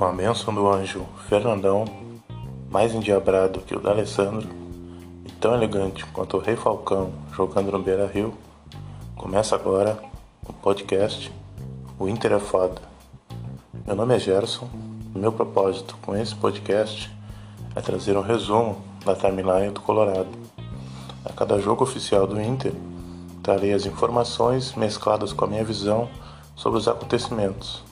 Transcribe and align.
com 0.00 0.06
a 0.06 0.12
bênção 0.12 0.54
do 0.54 0.66
anjo 0.66 1.04
Fernandão, 1.28 1.84
mais 2.70 2.94
endiabrado 2.94 3.60
que 3.60 3.76
o 3.76 3.80
D'Alessandro, 3.80 4.48
e 5.26 5.32
tão 5.32 5.52
elegante 5.52 6.06
quanto 6.06 6.38
o 6.38 6.40
Rei 6.40 6.56
Falcão 6.56 7.12
jogando 7.34 7.70
no 7.70 7.82
Beira 7.82 8.06
Rio, 8.06 8.32
começa 9.14 9.54
agora 9.54 10.02
o 10.48 10.54
podcast 10.54 11.30
O 11.98 12.08
Inter 12.08 12.32
é 12.32 12.38
Foda. 12.38 12.80
Meu 13.86 13.94
nome 13.94 14.16
é 14.16 14.18
Gerson 14.18 14.70
e 15.14 15.18
meu 15.18 15.32
propósito 15.32 15.98
com 16.00 16.16
esse 16.16 16.34
podcast 16.34 17.14
é 17.76 17.80
trazer 17.82 18.16
um 18.16 18.22
resumo 18.22 18.82
da 19.04 19.14
timeline 19.14 19.70
do 19.70 19.82
Colorado. 19.82 20.30
A 21.26 21.30
cada 21.34 21.60
jogo 21.60 21.84
oficial 21.84 22.26
do 22.26 22.40
Inter, 22.40 22.72
trarei 23.42 23.74
as 23.74 23.84
informações 23.84 24.74
mescladas 24.74 25.34
com 25.34 25.44
a 25.44 25.48
minha 25.48 25.62
visão 25.62 26.08
sobre 26.56 26.78
os 26.78 26.88
acontecimentos 26.88 27.89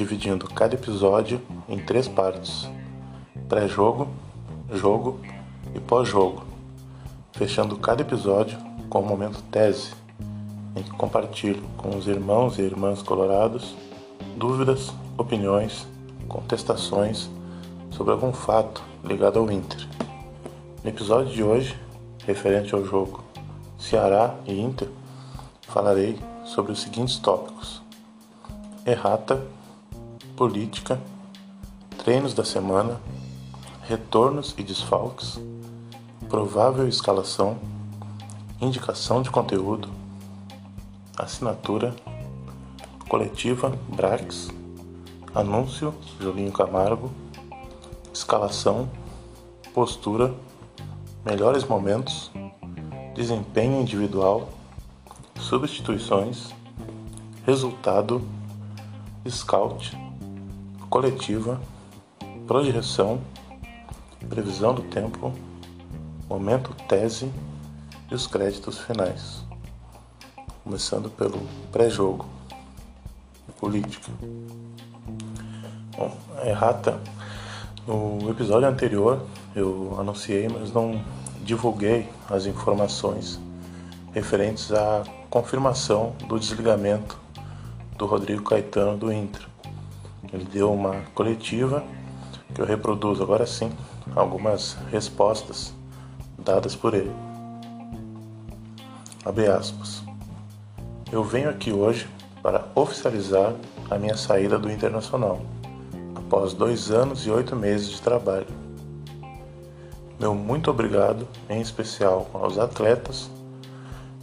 dividindo 0.00 0.48
cada 0.48 0.74
episódio 0.74 1.42
em 1.68 1.78
três 1.78 2.08
partes: 2.08 2.66
pré-jogo, 3.50 4.08
jogo 4.72 5.20
e 5.74 5.78
pós-jogo, 5.78 6.42
fechando 7.32 7.76
cada 7.76 8.00
episódio 8.00 8.58
com 8.88 9.00
um 9.00 9.06
momento 9.06 9.42
tese, 9.50 9.92
em 10.74 10.82
que 10.82 10.90
compartilho 10.92 11.62
com 11.76 11.90
os 11.98 12.06
irmãos 12.06 12.58
e 12.58 12.62
irmãs 12.62 13.02
colorados 13.02 13.76
dúvidas, 14.38 14.90
opiniões, 15.18 15.86
contestações 16.26 17.28
sobre 17.90 18.12
algum 18.14 18.32
fato 18.32 18.82
ligado 19.04 19.38
ao 19.38 19.52
Inter. 19.52 19.86
No 20.82 20.88
episódio 20.88 21.30
de 21.30 21.42
hoje, 21.42 21.78
referente 22.26 22.74
ao 22.74 22.82
jogo 22.86 23.22
Ceará 23.78 24.34
e 24.46 24.58
Inter, 24.58 24.88
falarei 25.68 26.18
sobre 26.46 26.72
os 26.72 26.80
seguintes 26.80 27.18
tópicos: 27.18 27.82
errata 28.86 29.59
política, 30.40 30.98
treinos 32.02 32.32
da 32.32 32.42
semana, 32.42 32.98
retornos 33.82 34.54
e 34.56 34.62
desfalques, 34.62 35.38
provável 36.30 36.88
escalação, 36.88 37.58
indicação 38.58 39.20
de 39.20 39.30
conteúdo, 39.30 39.90
assinatura, 41.14 41.94
coletiva 43.06 43.78
Brax, 43.94 44.48
anúncio 45.34 45.92
Julinho 46.18 46.52
Camargo, 46.52 47.10
escalação, 48.10 48.88
postura, 49.74 50.34
melhores 51.22 51.64
momentos, 51.64 52.32
desempenho 53.14 53.78
individual, 53.78 54.48
substituições, 55.38 56.48
resultado, 57.44 58.22
scout 59.28 60.09
coletiva, 60.90 61.60
projeção, 62.48 63.20
previsão 64.28 64.74
do 64.74 64.82
tempo, 64.82 65.32
momento 66.28 66.74
tese 66.88 67.30
e 68.10 68.14
os 68.14 68.26
créditos 68.26 68.76
finais. 68.80 69.44
Começando 70.64 71.08
pelo 71.08 71.38
pré-jogo, 71.70 72.26
política. 73.60 74.10
Bom, 75.96 76.16
errata, 76.44 77.00
no 77.86 78.28
episódio 78.28 78.68
anterior 78.68 79.24
eu 79.54 79.96
anunciei, 79.96 80.48
mas 80.48 80.72
não 80.72 81.00
divulguei 81.44 82.08
as 82.28 82.46
informações 82.46 83.38
referentes 84.12 84.72
à 84.72 85.04
confirmação 85.30 86.16
do 86.26 86.36
desligamento 86.36 87.16
do 87.96 88.06
Rodrigo 88.06 88.42
Caetano 88.42 88.98
do 88.98 89.12
Inter. 89.12 89.50
Ele 90.32 90.44
deu 90.44 90.72
uma 90.72 91.02
coletiva 91.14 91.84
que 92.54 92.60
eu 92.60 92.66
reproduzo 92.66 93.22
agora 93.22 93.46
sim 93.46 93.70
algumas 94.14 94.76
respostas 94.90 95.72
dadas 96.38 96.74
por 96.74 96.94
ele. 96.94 97.12
Abre 99.24 99.46
aspas. 99.46 100.02
Eu 101.12 101.22
venho 101.22 101.50
aqui 101.50 101.72
hoje 101.72 102.08
para 102.42 102.66
oficializar 102.74 103.54
a 103.90 103.98
minha 103.98 104.16
saída 104.16 104.58
do 104.58 104.70
Internacional, 104.70 105.40
após 106.14 106.54
dois 106.54 106.90
anos 106.90 107.26
e 107.26 107.30
oito 107.30 107.54
meses 107.54 107.88
de 107.88 108.00
trabalho. 108.00 108.46
Meu 110.18 110.34
muito 110.34 110.70
obrigado, 110.70 111.26
em 111.48 111.60
especial 111.60 112.28
aos 112.32 112.58
atletas 112.58 113.30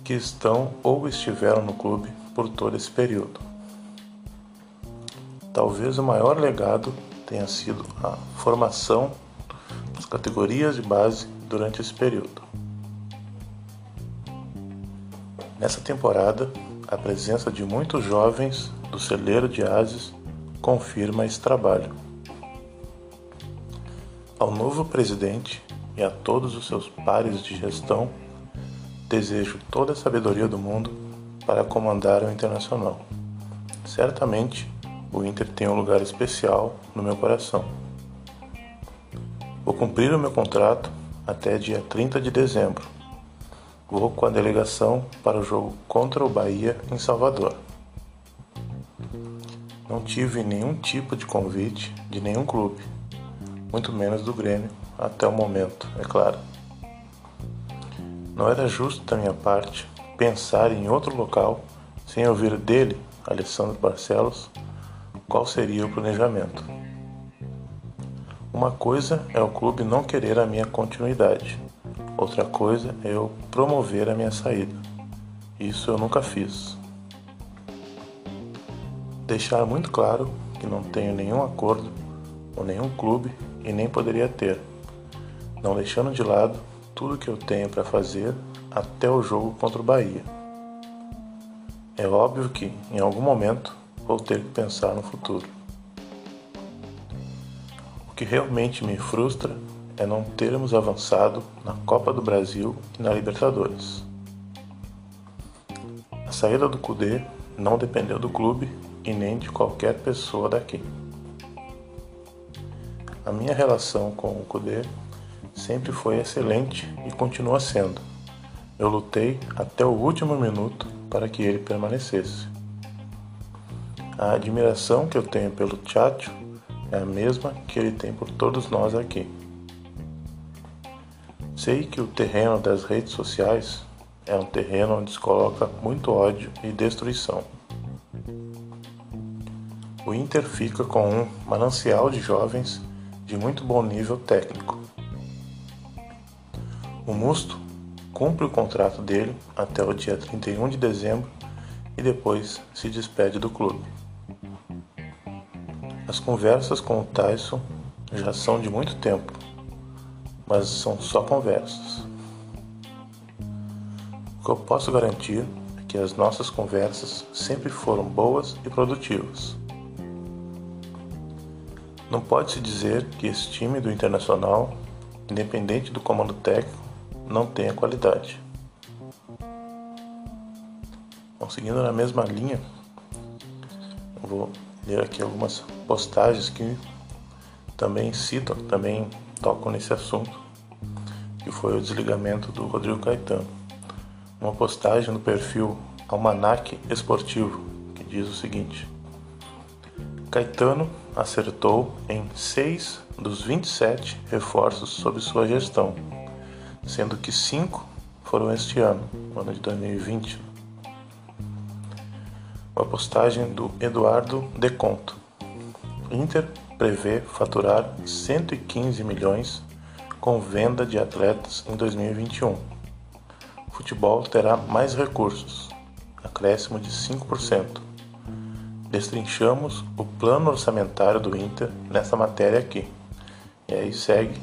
que 0.03 0.13
estão 0.13 0.71
ou 0.83 1.07
estiveram 1.07 1.61
no 1.61 1.73
clube 1.73 2.09
por 2.33 2.47
todo 2.47 2.77
esse 2.77 2.89
período. 2.89 3.46
Talvez 5.57 5.97
o 5.97 6.03
maior 6.03 6.40
legado 6.40 6.94
tenha 7.25 7.47
sido 7.47 7.84
a 8.03 8.12
formação 8.35 9.09
das 9.95 10.06
categorias 10.06 10.75
de 10.75 10.84
base 10.84 11.25
durante 11.50 11.81
esse 11.81 11.91
período. 11.91 12.44
Nessa 15.59 15.81
temporada, 15.81 16.51
a 16.88 16.95
presença 16.95 17.51
de 17.51 17.66
muitos 17.66 18.03
jovens 18.03 18.72
do 18.91 19.00
celeiro 19.00 19.50
de 19.50 19.63
Ases 19.63 20.13
confirma 20.62 21.25
esse 21.25 21.40
trabalho. 21.40 21.91
Ao 24.38 24.51
novo 24.51 24.85
presidente 24.85 25.59
e 25.95 26.03
a 26.03 26.12
todos 26.12 26.56
os 26.56 26.68
seus 26.68 26.88
pares 26.88 27.41
de 27.41 27.56
gestão, 27.57 28.12
desejo 29.09 29.57
toda 29.72 29.94
a 29.94 29.95
sabedoria 29.95 30.47
do 30.47 30.59
mundo 30.59 30.91
para 31.47 31.63
comandar 31.63 32.22
o 32.22 32.31
Internacional. 32.31 33.01
Certamente, 33.84 34.76
o 35.12 35.23
Inter 35.23 35.47
tem 35.47 35.68
um 35.68 35.75
lugar 35.75 36.01
especial 36.01 36.75
no 36.95 37.01
meu 37.01 37.16
coração. 37.16 37.66
Vou 39.63 39.73
cumprir 39.73 40.13
o 40.13 40.19
meu 40.19 40.31
contrato 40.31 40.90
até 41.25 41.57
dia 41.57 41.84
30 41.90 42.22
de 42.22 42.31
dezembro. 42.31 42.85
Vou 43.90 44.12
com 44.12 44.25
a 44.25 44.29
delegação 44.29 45.06
para 45.23 45.38
o 45.38 45.44
jogo 45.44 45.75
contra 45.88 46.23
o 46.23 46.29
Bahia 46.29 46.78
em 46.91 46.97
Salvador. 46.97 47.56
Não 49.90 50.01
tive 50.01 50.44
nenhum 50.44 50.73
tipo 50.73 51.16
de 51.16 51.25
convite 51.25 51.94
de 52.09 52.19
nenhum 52.19 52.45
clube, 52.45 52.84
muito 53.72 53.94
menos 53.94 54.22
do 54.22 54.34
Grêmio, 54.34 54.69
até 54.97 55.25
o 55.25 55.31
momento, 55.31 55.88
é 55.97 56.03
claro. 56.03 56.38
Não 58.35 58.50
era 58.50 58.68
justo 58.68 59.03
da 59.06 59.16
minha 59.16 59.34
parte 59.34 59.88
pensar 60.18 60.72
em 60.72 60.89
outro 60.89 61.16
local 61.16 61.62
sem 62.06 62.28
ouvir 62.28 62.57
dele, 62.57 62.97
Alessandro 63.25 63.78
Barcelos, 63.79 64.50
qual 65.27 65.45
seria 65.45 65.85
o 65.85 65.91
planejamento. 65.91 66.63
Uma 68.53 68.71
coisa 68.71 69.25
é 69.33 69.41
o 69.41 69.49
clube 69.49 69.83
não 69.83 70.03
querer 70.03 70.39
a 70.39 70.45
minha 70.45 70.65
continuidade, 70.65 71.59
outra 72.17 72.45
coisa 72.45 72.95
é 73.03 73.13
eu 73.13 73.31
promover 73.51 74.09
a 74.09 74.15
minha 74.15 74.31
saída. 74.31 74.75
Isso 75.59 75.91
eu 75.91 75.97
nunca 75.97 76.21
fiz. 76.21 76.77
Deixar 79.25 79.65
muito 79.65 79.91
claro 79.91 80.31
que 80.59 80.65
não 80.65 80.81
tenho 80.81 81.13
nenhum 81.13 81.44
acordo 81.44 81.91
com 82.55 82.63
nenhum 82.63 82.89
clube 82.89 83.31
e 83.63 83.73
nem 83.73 83.89
poderia 83.89 84.27
ter, 84.27 84.59
não 85.61 85.75
deixando 85.75 86.11
de 86.11 86.23
lado 86.23 86.57
tudo 86.95 87.17
que 87.17 87.27
eu 87.27 87.38
tenho 87.38 87.69
para 87.69 87.83
fazer 87.83 88.33
até 88.71 89.09
o 89.09 89.21
jogo 89.21 89.55
contra 89.59 89.79
o 89.79 89.83
Bahia. 89.83 90.23
É 91.97 92.07
óbvio 92.07 92.49
que, 92.49 92.71
em 92.91 92.99
algum 92.99 93.21
momento, 93.21 93.75
vou 94.07 94.18
ter 94.18 94.40
que 94.40 94.50
pensar 94.50 94.95
no 94.95 95.03
futuro. 95.03 95.45
O 98.09 98.13
que 98.16 98.23
realmente 98.23 98.85
me 98.85 98.97
frustra 98.97 99.57
é 99.97 100.06
não 100.06 100.23
termos 100.23 100.73
avançado 100.73 101.44
na 101.66 101.73
Copa 101.85 102.13
do 102.13 102.22
Brasil 102.22 102.75
e 102.97 103.03
na 103.03 103.13
Libertadores. 103.13 104.03
A 106.25 106.31
saída 106.31 106.69
do 106.69 106.77
Cudê 106.77 107.21
não 107.57 107.77
dependeu 107.77 108.18
do 108.18 108.30
clube 108.30 108.69
e 109.04 109.13
nem 109.13 109.38
de 109.38 109.50
qualquer 109.50 109.95
pessoa 109.95 110.48
daqui. 110.48 110.81
A 113.25 113.31
minha 113.31 113.53
relação 113.53 114.12
com 114.12 114.30
o 114.30 114.45
Cudê 114.48 114.83
sempre 115.53 115.92
foi 115.92 116.19
excelente 116.19 116.88
e 117.06 117.12
continua 117.12 117.60
sendo. 117.60 118.00
Eu 118.80 118.88
lutei 118.88 119.38
até 119.56 119.86
o 119.86 119.89
último 119.89 120.38
minuto 120.38 120.88
para 121.10 121.27
que 121.27 121.42
ele 121.42 121.60
permanecesse. 121.60 122.56
A 124.17 124.31
admiração 124.31 125.07
que 125.07 125.15
eu 125.15 125.21
tenho 125.21 125.51
pelo 125.51 125.77
Tchatcho 125.77 126.31
é 126.91 126.97
a 126.97 127.05
mesma 127.05 127.53
que 127.67 127.77
ele 127.77 127.91
tem 127.91 128.11
por 128.11 128.27
todos 128.31 128.67
nós 128.67 128.95
aqui. 128.95 129.29
Sei 131.55 131.85
que 131.85 132.01
o 132.01 132.07
terreno 132.07 132.57
das 132.57 132.83
redes 132.83 133.13
sociais 133.13 133.83
é 134.25 134.35
um 134.35 134.43
terreno 134.43 134.97
onde 134.97 135.11
se 135.11 135.19
coloca 135.19 135.69
muito 135.83 136.11
ódio 136.11 136.51
e 136.63 136.71
destruição. 136.71 137.43
O 140.03 140.15
Inter 140.15 140.41
fica 140.41 140.83
com 140.83 141.07
um 141.07 141.27
manancial 141.45 142.09
de 142.09 142.19
jovens 142.19 142.81
de 143.23 143.37
muito 143.37 143.63
bom 143.63 143.83
nível 143.83 144.17
técnico. 144.17 144.79
O 147.05 147.13
Musto 147.13 147.59
cumpre 148.11 148.45
o 148.45 148.49
contrato 148.49 148.99
dele 148.99 149.35
até 149.55 149.83
o 149.83 149.93
dia 149.93 150.17
31 150.17 150.69
de 150.69 150.77
dezembro 150.77 151.29
e 151.95 152.01
depois 152.01 152.59
se 152.73 152.89
despede 152.89 153.37
do 153.37 153.49
clube. 153.51 153.96
As 156.07 156.19
conversas 156.19 156.80
com 156.80 157.01
o 157.01 157.04
Tyson 157.04 157.59
já 158.13 158.31
são 158.31 158.62
de 158.62 158.69
muito 158.69 158.95
tempo, 158.95 159.33
mas 160.48 160.69
são 160.69 160.98
só 161.01 161.21
conversas. 161.21 162.06
O 164.39 164.45
que 164.45 164.50
eu 164.50 164.56
posso 164.56 164.89
garantir 164.89 165.45
é 165.77 165.81
que 165.86 165.98
as 165.98 166.15
nossas 166.15 166.50
conversas 166.50 167.25
sempre 167.33 167.69
foram 167.69 168.06
boas 168.06 168.56
e 168.65 168.69
produtivas. 168.69 169.57
Não 172.10 172.21
pode-se 172.21 172.62
dizer 172.62 173.03
que 173.19 173.27
esse 173.27 173.50
time 173.50 173.81
do 173.81 173.92
Internacional, 173.92 174.77
independente 175.30 175.92
do 175.92 176.00
comando 176.00 176.33
técnico, 176.36 176.81
não 177.27 177.45
tenha 177.45 177.74
qualidade. 177.74 178.42
Bom, 181.38 181.50
seguindo 181.50 181.83
na 181.83 181.92
mesma 181.92 182.24
linha, 182.24 182.62
vou 184.24 184.50
ler 184.88 185.04
aqui 185.04 185.22
algumas 185.22 185.60
postagens 185.86 186.50
que 186.50 186.78
também 187.75 188.13
citam, 188.13 188.56
também 188.56 189.07
tocam 189.42 189.72
nesse 189.72 189.92
assunto, 189.92 190.31
que 191.44 191.51
foi 191.51 191.78
o 191.78 191.81
desligamento 191.81 192.51
do 192.54 192.66
Rodrigo 192.66 192.98
Caetano. 192.98 193.45
Uma 194.39 194.54
postagem 194.54 195.13
no 195.13 195.19
perfil 195.19 195.78
Almanac 196.07 196.80
Esportivo, 196.89 197.60
que 197.94 198.04
diz 198.04 198.30
o 198.30 198.34
seguinte: 198.34 198.88
Caetano 200.31 200.89
acertou 201.16 201.94
em 202.07 202.24
6 202.34 203.01
dos 203.19 203.42
27 203.42 204.22
reforços 204.31 204.89
sob 204.92 205.19
sua 205.19 205.48
gestão, 205.48 205.95
sendo 206.86 207.18
que 207.18 207.31
5 207.31 207.86
foram 208.24 208.54
este 208.54 208.80
ano, 208.80 209.04
ano 209.36 209.54
de 209.54 209.60
2020. 209.60 210.46
Uma 212.77 212.85
postagem 212.85 213.51
do 213.56 213.71
Eduardo 213.79 214.41
Deconto. 214.56 215.15
Inter 216.12 216.47
prevê 216.77 217.21
faturar 217.21 217.91
115 218.06 219.03
milhões 219.03 219.63
com 220.21 220.39
venda 220.39 220.85
de 220.85 221.00
atletas 221.00 221.65
em 221.68 221.75
2021. 221.75 222.51
O 223.68 223.71
futebol 223.71 224.21
terá 224.21 224.56
mais 224.56 224.94
recursos, 224.94 225.69
acréscimo 226.24 226.79
de 226.79 226.91
5%. 226.91 227.81
Destrinchamos 228.91 229.83
o 229.97 230.06
plano 230.06 230.51
orçamentário 230.51 231.19
do 231.19 231.35
Inter 231.35 231.71
nessa 231.89 232.15
matéria 232.15 232.59
aqui. 232.59 232.88
E 233.68 233.74
aí 233.74 233.91
segue 233.91 234.39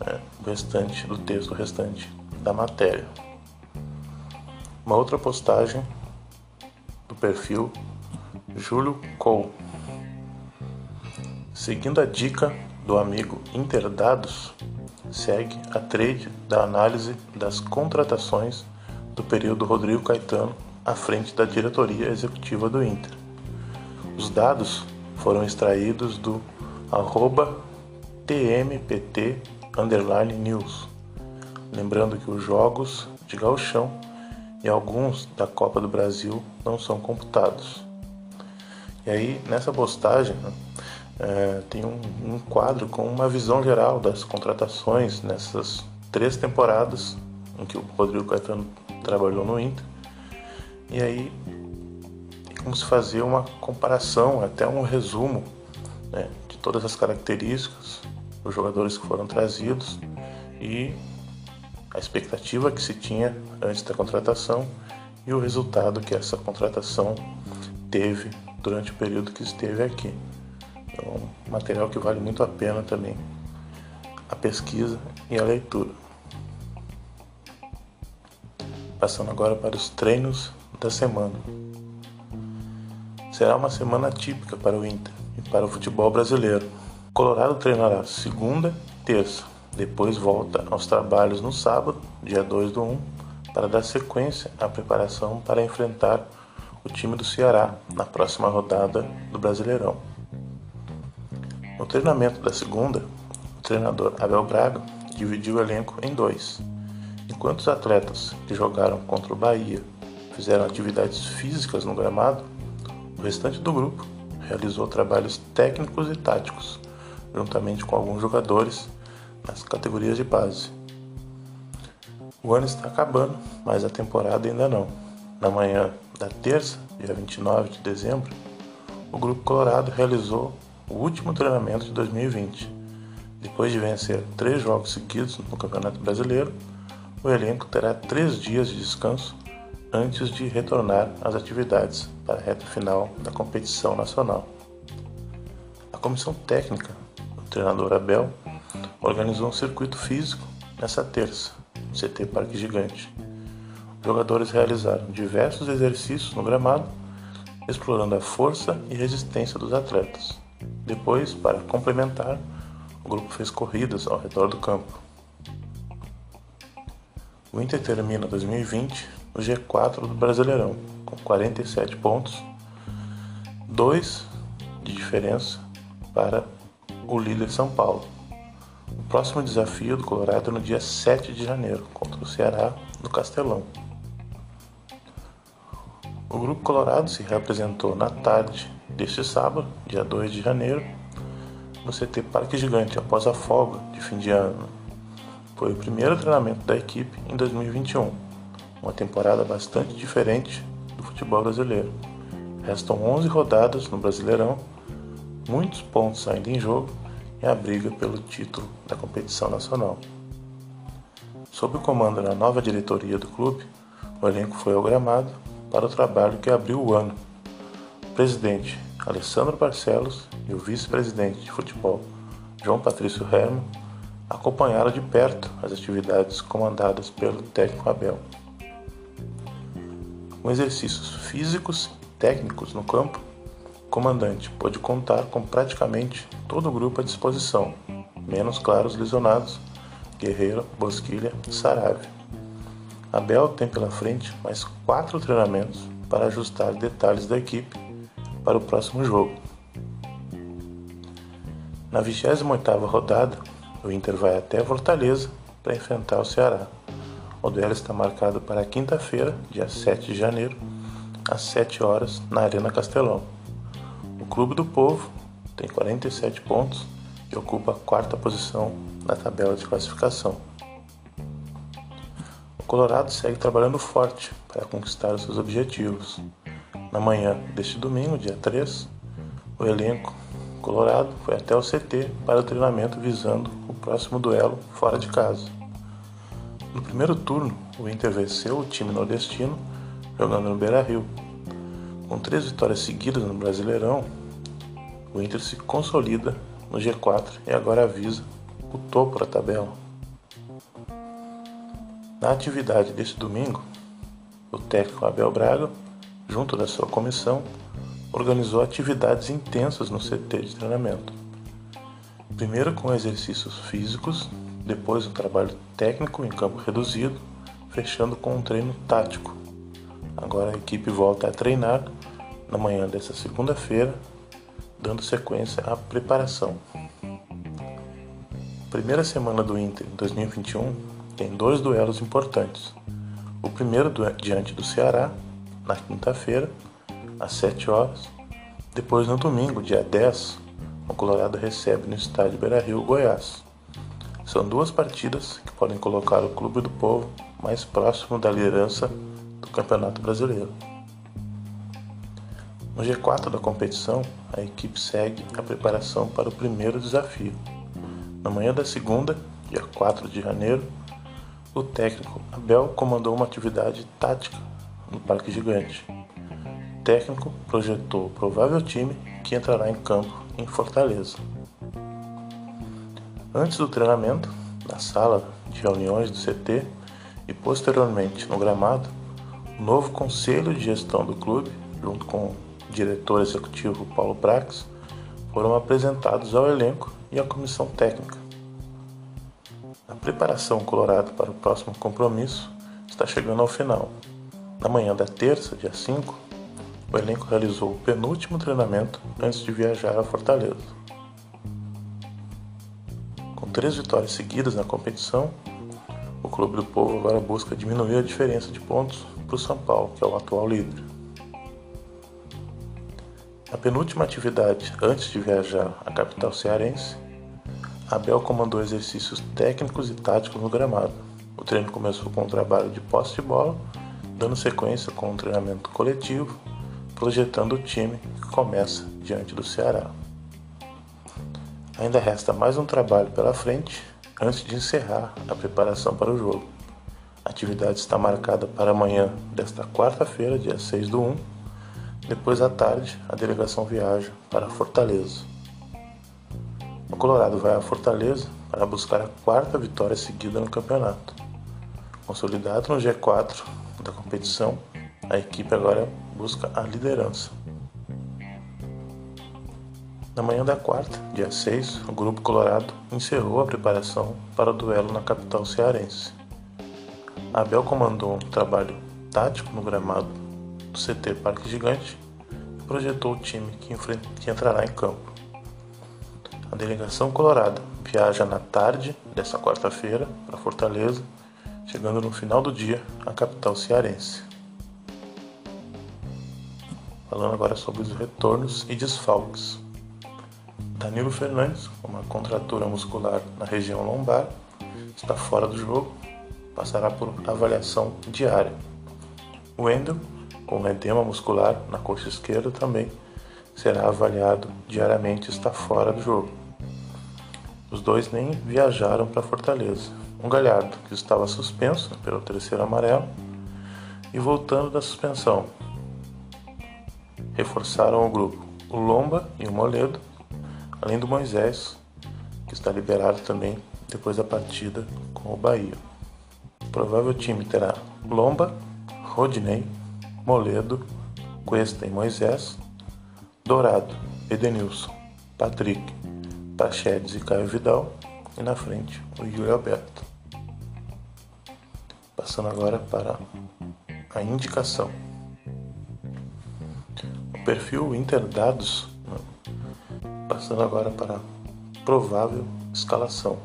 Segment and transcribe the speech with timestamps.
[0.00, 2.10] né, o restante do texto restante
[2.40, 3.06] da matéria.
[4.86, 5.84] Uma outra postagem
[7.08, 7.72] do perfil
[8.56, 9.50] Júlio Cole
[11.58, 12.54] Seguindo a dica
[12.86, 14.54] do amigo Interdados,
[15.10, 18.64] segue a trade da análise das contratações
[19.16, 23.10] do período Rodrigo Caetano à frente da diretoria executiva do Inter.
[24.16, 24.84] Os dados
[25.16, 26.40] foram extraídos do
[28.24, 29.42] tmpt
[30.38, 30.88] news,
[31.72, 33.90] lembrando que os jogos de gauchão
[34.62, 37.84] e alguns da Copa do Brasil não são computados.
[39.06, 40.36] E aí, nessa postagem,
[41.18, 47.16] é, tem um, um, quadro com uma visão geral das contratações nessas três temporadas
[47.58, 48.66] em que o Rodrigo Caetano
[49.02, 49.84] trabalhou no Inter.
[50.90, 51.32] E aí
[52.44, 55.42] tem como se fazer uma comparação, até um resumo
[56.12, 58.00] né, de todas as características
[58.44, 59.98] dos jogadores que foram trazidos
[60.60, 60.94] e
[61.98, 64.68] a expectativa que se tinha antes da contratação
[65.26, 67.16] e o resultado que essa contratação
[67.90, 68.30] teve
[68.62, 70.14] durante o período que esteve aqui.
[70.96, 73.16] É um material que vale muito a pena também
[74.28, 74.96] a pesquisa
[75.28, 75.90] e a leitura.
[79.00, 81.34] Passando agora para os treinos da semana.
[83.32, 86.68] Será uma semana típica para o Inter e para o futebol brasileiro.
[87.12, 88.72] Colorado treinará segunda
[89.04, 89.44] terça,
[89.78, 92.98] depois volta aos trabalhos no sábado, dia 2 do 1,
[93.54, 96.26] para dar sequência à preparação para enfrentar
[96.82, 99.96] o time do Ceará na próxima rodada do Brasileirão.
[101.78, 103.04] No treinamento da segunda,
[103.56, 104.82] o treinador Abel Braga
[105.14, 106.60] dividiu o elenco em dois.
[107.30, 109.80] Enquanto os atletas que jogaram contra o Bahia
[110.34, 112.42] fizeram atividades físicas no gramado,
[113.16, 114.04] o restante do grupo
[114.40, 116.80] realizou trabalhos técnicos e táticos,
[117.32, 118.88] juntamente com alguns jogadores
[119.48, 120.70] nas categorias de base.
[122.42, 124.86] O ano está acabando, mas a temporada ainda não.
[125.40, 128.30] Na manhã da terça, dia 29 de dezembro,
[129.10, 130.52] o Grupo Colorado realizou
[130.88, 132.72] o último treinamento de 2020.
[133.40, 136.52] Depois de vencer três jogos seguidos no Campeonato Brasileiro,
[137.22, 139.34] o elenco terá três dias de descanso
[139.92, 144.46] antes de retornar às atividades para a reta final da competição nacional.
[145.92, 146.90] A comissão técnica,
[147.36, 148.30] o treinador Abel,
[149.00, 150.46] organizou um circuito físico
[150.80, 153.12] nessa terça, no CT Parque Gigante.
[154.00, 156.88] Os jogadores realizaram diversos exercícios no gramado,
[157.68, 160.38] explorando a força e resistência dos atletas.
[160.84, 162.38] Depois, para complementar,
[163.04, 164.98] o grupo fez corridas ao redor do campo.
[167.52, 172.42] O Inter termina 2020 no G4 do Brasileirão, com 47 pontos,
[173.68, 174.24] 2
[174.82, 175.58] de diferença
[176.14, 176.44] para
[177.06, 178.17] o líder São Paulo.
[179.08, 183.62] Próximo desafio do Colorado no dia 7 de janeiro, contra o Ceará no Castelão.
[186.28, 190.84] O Grupo Colorado se reapresentou na tarde deste sábado, dia 2 de janeiro,
[191.86, 194.68] no CT Parque Gigante, após a folga de fim de ano.
[195.56, 198.12] Foi o primeiro treinamento da equipe em 2021,
[198.82, 200.62] uma temporada bastante diferente
[200.98, 201.90] do futebol brasileiro.
[202.62, 204.58] Restam 11 rodadas no Brasileirão,
[205.48, 206.90] muitos pontos ainda em jogo
[207.42, 209.98] e a briga pelo título da competição nacional.
[211.50, 213.64] Sob o comando da nova diretoria do clube,
[214.20, 215.30] o elenco foi ao gramado
[215.70, 217.14] para o trabalho que abriu o ano.
[218.10, 222.00] O presidente Alessandro Barcelos e o vice-presidente de futebol,
[222.62, 223.62] João Patrício Herman,
[224.28, 228.18] acompanharam de perto as atividades comandadas pelo técnico Abel.
[230.42, 233.20] Com exercícios físicos e técnicos no campo,
[233.90, 237.74] comandante pôde contar com praticamente todo o grupo à disposição,
[238.26, 239.58] menos claro os lesionados,
[240.18, 242.10] Guerreiro, Bosquilha e Saravia.
[243.12, 247.78] Abel tem pela frente mais quatro treinamentos para ajustar detalhes da equipe
[248.44, 249.34] para o próximo jogo.
[251.90, 253.38] Na 28ª rodada,
[253.82, 255.30] o Inter vai até Fortaleza
[255.62, 256.66] para enfrentar o Ceará.
[257.42, 260.56] O duelo está marcado para quinta-feira, dia 7 de janeiro,
[261.30, 263.37] às 7 horas, na Arena Castelão.
[264.30, 265.10] Clube do Povo
[265.56, 266.86] tem 47 pontos
[267.32, 268.72] e ocupa a quarta posição
[269.04, 270.36] na tabela de classificação.
[272.58, 276.20] O Colorado segue trabalhando forte para conquistar os seus objetivos.
[276.92, 278.88] Na manhã deste domingo, dia 3,
[279.58, 280.14] o elenco
[280.60, 285.48] Colorado foi até o CT para o treinamento visando o próximo duelo fora de casa.
[286.74, 289.58] No primeiro turno, o Inter venceu o time nordestino
[290.18, 291.04] jogando no Beira-Rio.
[292.08, 294.02] Com três vitórias seguidas no Brasileirão,
[295.12, 296.34] o Inter se consolida
[296.70, 298.22] no G4 e agora avisa
[298.72, 299.72] o topo da tabela.
[302.18, 303.62] Na atividade deste domingo,
[304.50, 305.70] o técnico Abel Braga,
[306.26, 307.42] junto da sua comissão,
[308.10, 311.12] organizou atividades intensas no CT de treinamento.
[312.36, 314.30] Primeiro com exercícios físicos,
[314.64, 317.20] depois um trabalho técnico em campo reduzido,
[317.68, 319.36] fechando com um treino tático.
[320.16, 321.84] Agora a equipe volta a treinar
[322.50, 323.94] na manhã desta segunda-feira,
[324.78, 326.56] dando sequência à preparação.
[328.70, 330.74] primeira semana do Inter em 2021
[331.16, 332.72] tem dois duelos importantes.
[333.42, 335.10] O primeiro diante do Ceará,
[335.66, 336.50] na quinta-feira,
[337.18, 338.08] às 7 horas.
[338.74, 340.38] Depois, no domingo, dia 10,
[340.88, 343.42] o Colorado recebe no estádio Beira-Rio Goiás.
[344.24, 347.10] São duas partidas que podem colocar o Clube do Povo
[347.42, 348.88] mais próximo da liderança
[349.40, 350.52] do Campeonato Brasileiro.
[352.78, 354.00] No G4 da competição,
[354.32, 357.34] a equipe segue a preparação para o primeiro desafio.
[358.22, 359.18] Na manhã da segunda,
[359.50, 360.62] dia 4 de janeiro,
[361.54, 364.38] o técnico Abel comandou uma atividade tática
[364.90, 365.84] no Parque Gigante
[366.88, 371.18] técnico projetou o provável time que entrará em campo em Fortaleza.
[373.34, 374.32] Antes do treinamento,
[374.66, 376.64] na sala de reuniões do CT
[377.28, 378.88] e posteriormente no gramado,
[379.58, 382.36] o novo conselho de gestão do clube, junto com o
[382.70, 384.66] diretor executivo Paulo Prax,
[385.32, 388.18] foram apresentados ao elenco e à comissão técnica.
[389.86, 392.50] A preparação colorada para o próximo compromisso
[392.88, 393.90] está chegando ao final.
[394.60, 396.18] Na manhã da terça, dia 5,
[396.92, 400.78] o elenco realizou o penúltimo treinamento antes de viajar a Fortaleza.
[403.36, 405.30] Com três vitórias seguidas na competição,
[406.22, 409.92] o Clube do Povo agora busca diminuir a diferença de pontos para o São Paulo,
[409.96, 410.97] que é o atual líder.
[413.50, 416.96] Na penúltima atividade antes de viajar à capital cearense,
[417.90, 420.92] Abel comandou exercícios técnicos e táticos no gramado.
[421.36, 423.56] O treino começou com um trabalho de posse de bola,
[424.18, 426.38] dando sequência com um treinamento coletivo
[426.98, 429.90] projetando o time que começa diante do Ceará.
[431.78, 433.84] Ainda resta mais um trabalho pela frente
[434.20, 436.44] antes de encerrar a preparação para o jogo.
[437.24, 441.16] A atividade está marcada para amanhã desta quarta-feira, dia 6 do 1.
[442.08, 445.26] Depois à tarde, a delegação viaja para Fortaleza.
[446.90, 451.14] O Colorado vai a Fortaleza para buscar a quarta vitória seguida no campeonato.
[452.06, 453.44] Consolidado no G4
[453.84, 454.56] da competição,
[455.10, 455.86] a equipe agora
[456.16, 457.30] busca a liderança.
[460.16, 464.90] Na manhã da quarta, dia 6, o Grupo Colorado encerrou a preparação para o duelo
[464.94, 466.10] na capital cearense.
[467.34, 468.74] Abel comandou um trabalho
[469.12, 470.08] tático no gramado
[470.78, 471.98] do CT Parque Gigante
[472.66, 473.74] projetou o time que,
[474.20, 475.12] que entrará em campo.
[476.52, 481.02] A delegação colorada viaja na tarde desta quarta-feira para Fortaleza,
[481.66, 484.22] chegando no final do dia à capital cearense.
[487.10, 489.58] Falando agora sobre os retornos e desfalques.
[490.76, 494.28] Danilo Fernandes, com uma contratura muscular na região lombar,
[494.96, 495.92] está fora do jogo,
[496.54, 498.52] passará por avaliação diária.
[499.58, 499.96] Wendel,
[500.48, 502.90] com edema muscular na coxa esquerda, também
[503.54, 506.30] será avaliado diariamente está fora do jogo.
[507.70, 509.92] Os dois nem viajaram para Fortaleza.
[510.24, 513.06] Um Galhardo, que estava suspenso pelo terceiro amarelo,
[514.12, 515.44] e voltando da suspensão,
[517.34, 519.98] reforçaram o grupo o Lomba e o Moledo,
[520.82, 521.76] além do Moisés,
[522.46, 525.74] que está liberado também depois da partida com o Bahia.
[526.62, 527.74] O provável time terá
[528.08, 528.54] Lomba,
[529.04, 529.64] Rodinei,
[530.28, 530.84] Moledo,
[531.46, 532.58] Cuesta e Moisés,
[533.42, 533.96] Dourado,
[534.28, 534.94] Edenilson,
[535.38, 535.80] Patrick,
[536.54, 537.94] Prachedes e Caio Vidal,
[538.36, 540.02] e na frente o Yuri Alberto.
[542.14, 543.18] Passando agora para
[544.14, 544.90] a indicação.
[547.34, 548.86] O perfil Interdados,
[550.28, 551.20] passando agora para a
[551.86, 553.38] provável escalação.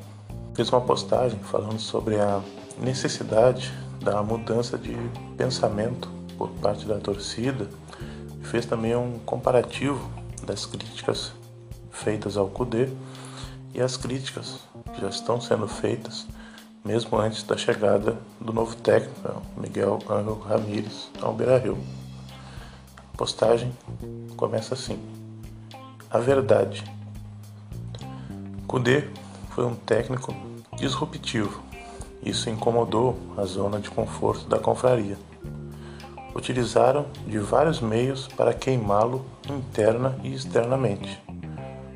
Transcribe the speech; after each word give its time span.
Fiz 0.54 0.70
uma 0.70 0.82
postagem 0.82 1.40
falando 1.40 1.80
sobre 1.80 2.20
a 2.20 2.42
necessidade 2.78 3.72
da 4.02 4.22
mudança 4.22 4.78
de 4.78 4.98
pensamento 5.38 6.13
por 6.38 6.50
parte 6.50 6.86
da 6.86 7.00
torcida. 7.00 7.70
Fez 8.44 8.66
também 8.66 8.96
um 8.96 9.20
comparativo 9.20 10.10
das 10.46 10.66
críticas 10.66 11.32
feitas 11.92 12.38
ao 12.38 12.48
CUDE 12.48 12.92
e 13.74 13.82
as 13.82 13.98
críticas 13.98 14.60
que 14.94 15.02
já 15.02 15.10
estão 15.10 15.40
sendo 15.40 15.68
feitas 15.68 16.28
mesmo 16.84 17.18
antes 17.18 17.44
da 17.44 17.56
chegada 17.56 18.20
do 18.42 18.52
novo 18.52 18.76
técnico, 18.76 19.42
Miguel 19.56 20.00
Angel 20.10 20.38
Ramírez, 20.40 21.10
ao 21.22 21.34
Beira-Rio. 21.34 21.78
A 23.14 23.18
postagem 23.18 23.72
começa 24.36 24.74
assim: 24.74 25.00
A 26.10 26.20
verdade. 26.20 26.84
Kudê 28.68 29.08
foi 29.52 29.66
um 29.66 29.76
técnico 29.76 30.36
disruptivo. 30.76 31.64
Isso 32.22 32.50
incomodou 32.50 33.18
a 33.38 33.46
zona 33.46 33.80
de 33.80 33.90
conforto 33.90 34.48
da 34.48 34.60
confraria. 34.60 35.18
Utilizaram 36.36 37.06
de 37.28 37.38
vários 37.38 37.80
meios 37.80 38.28
para 38.28 38.54
queimá-lo 38.54 39.26
interna 39.50 40.18
e 40.24 40.34
externamente. 40.34 41.22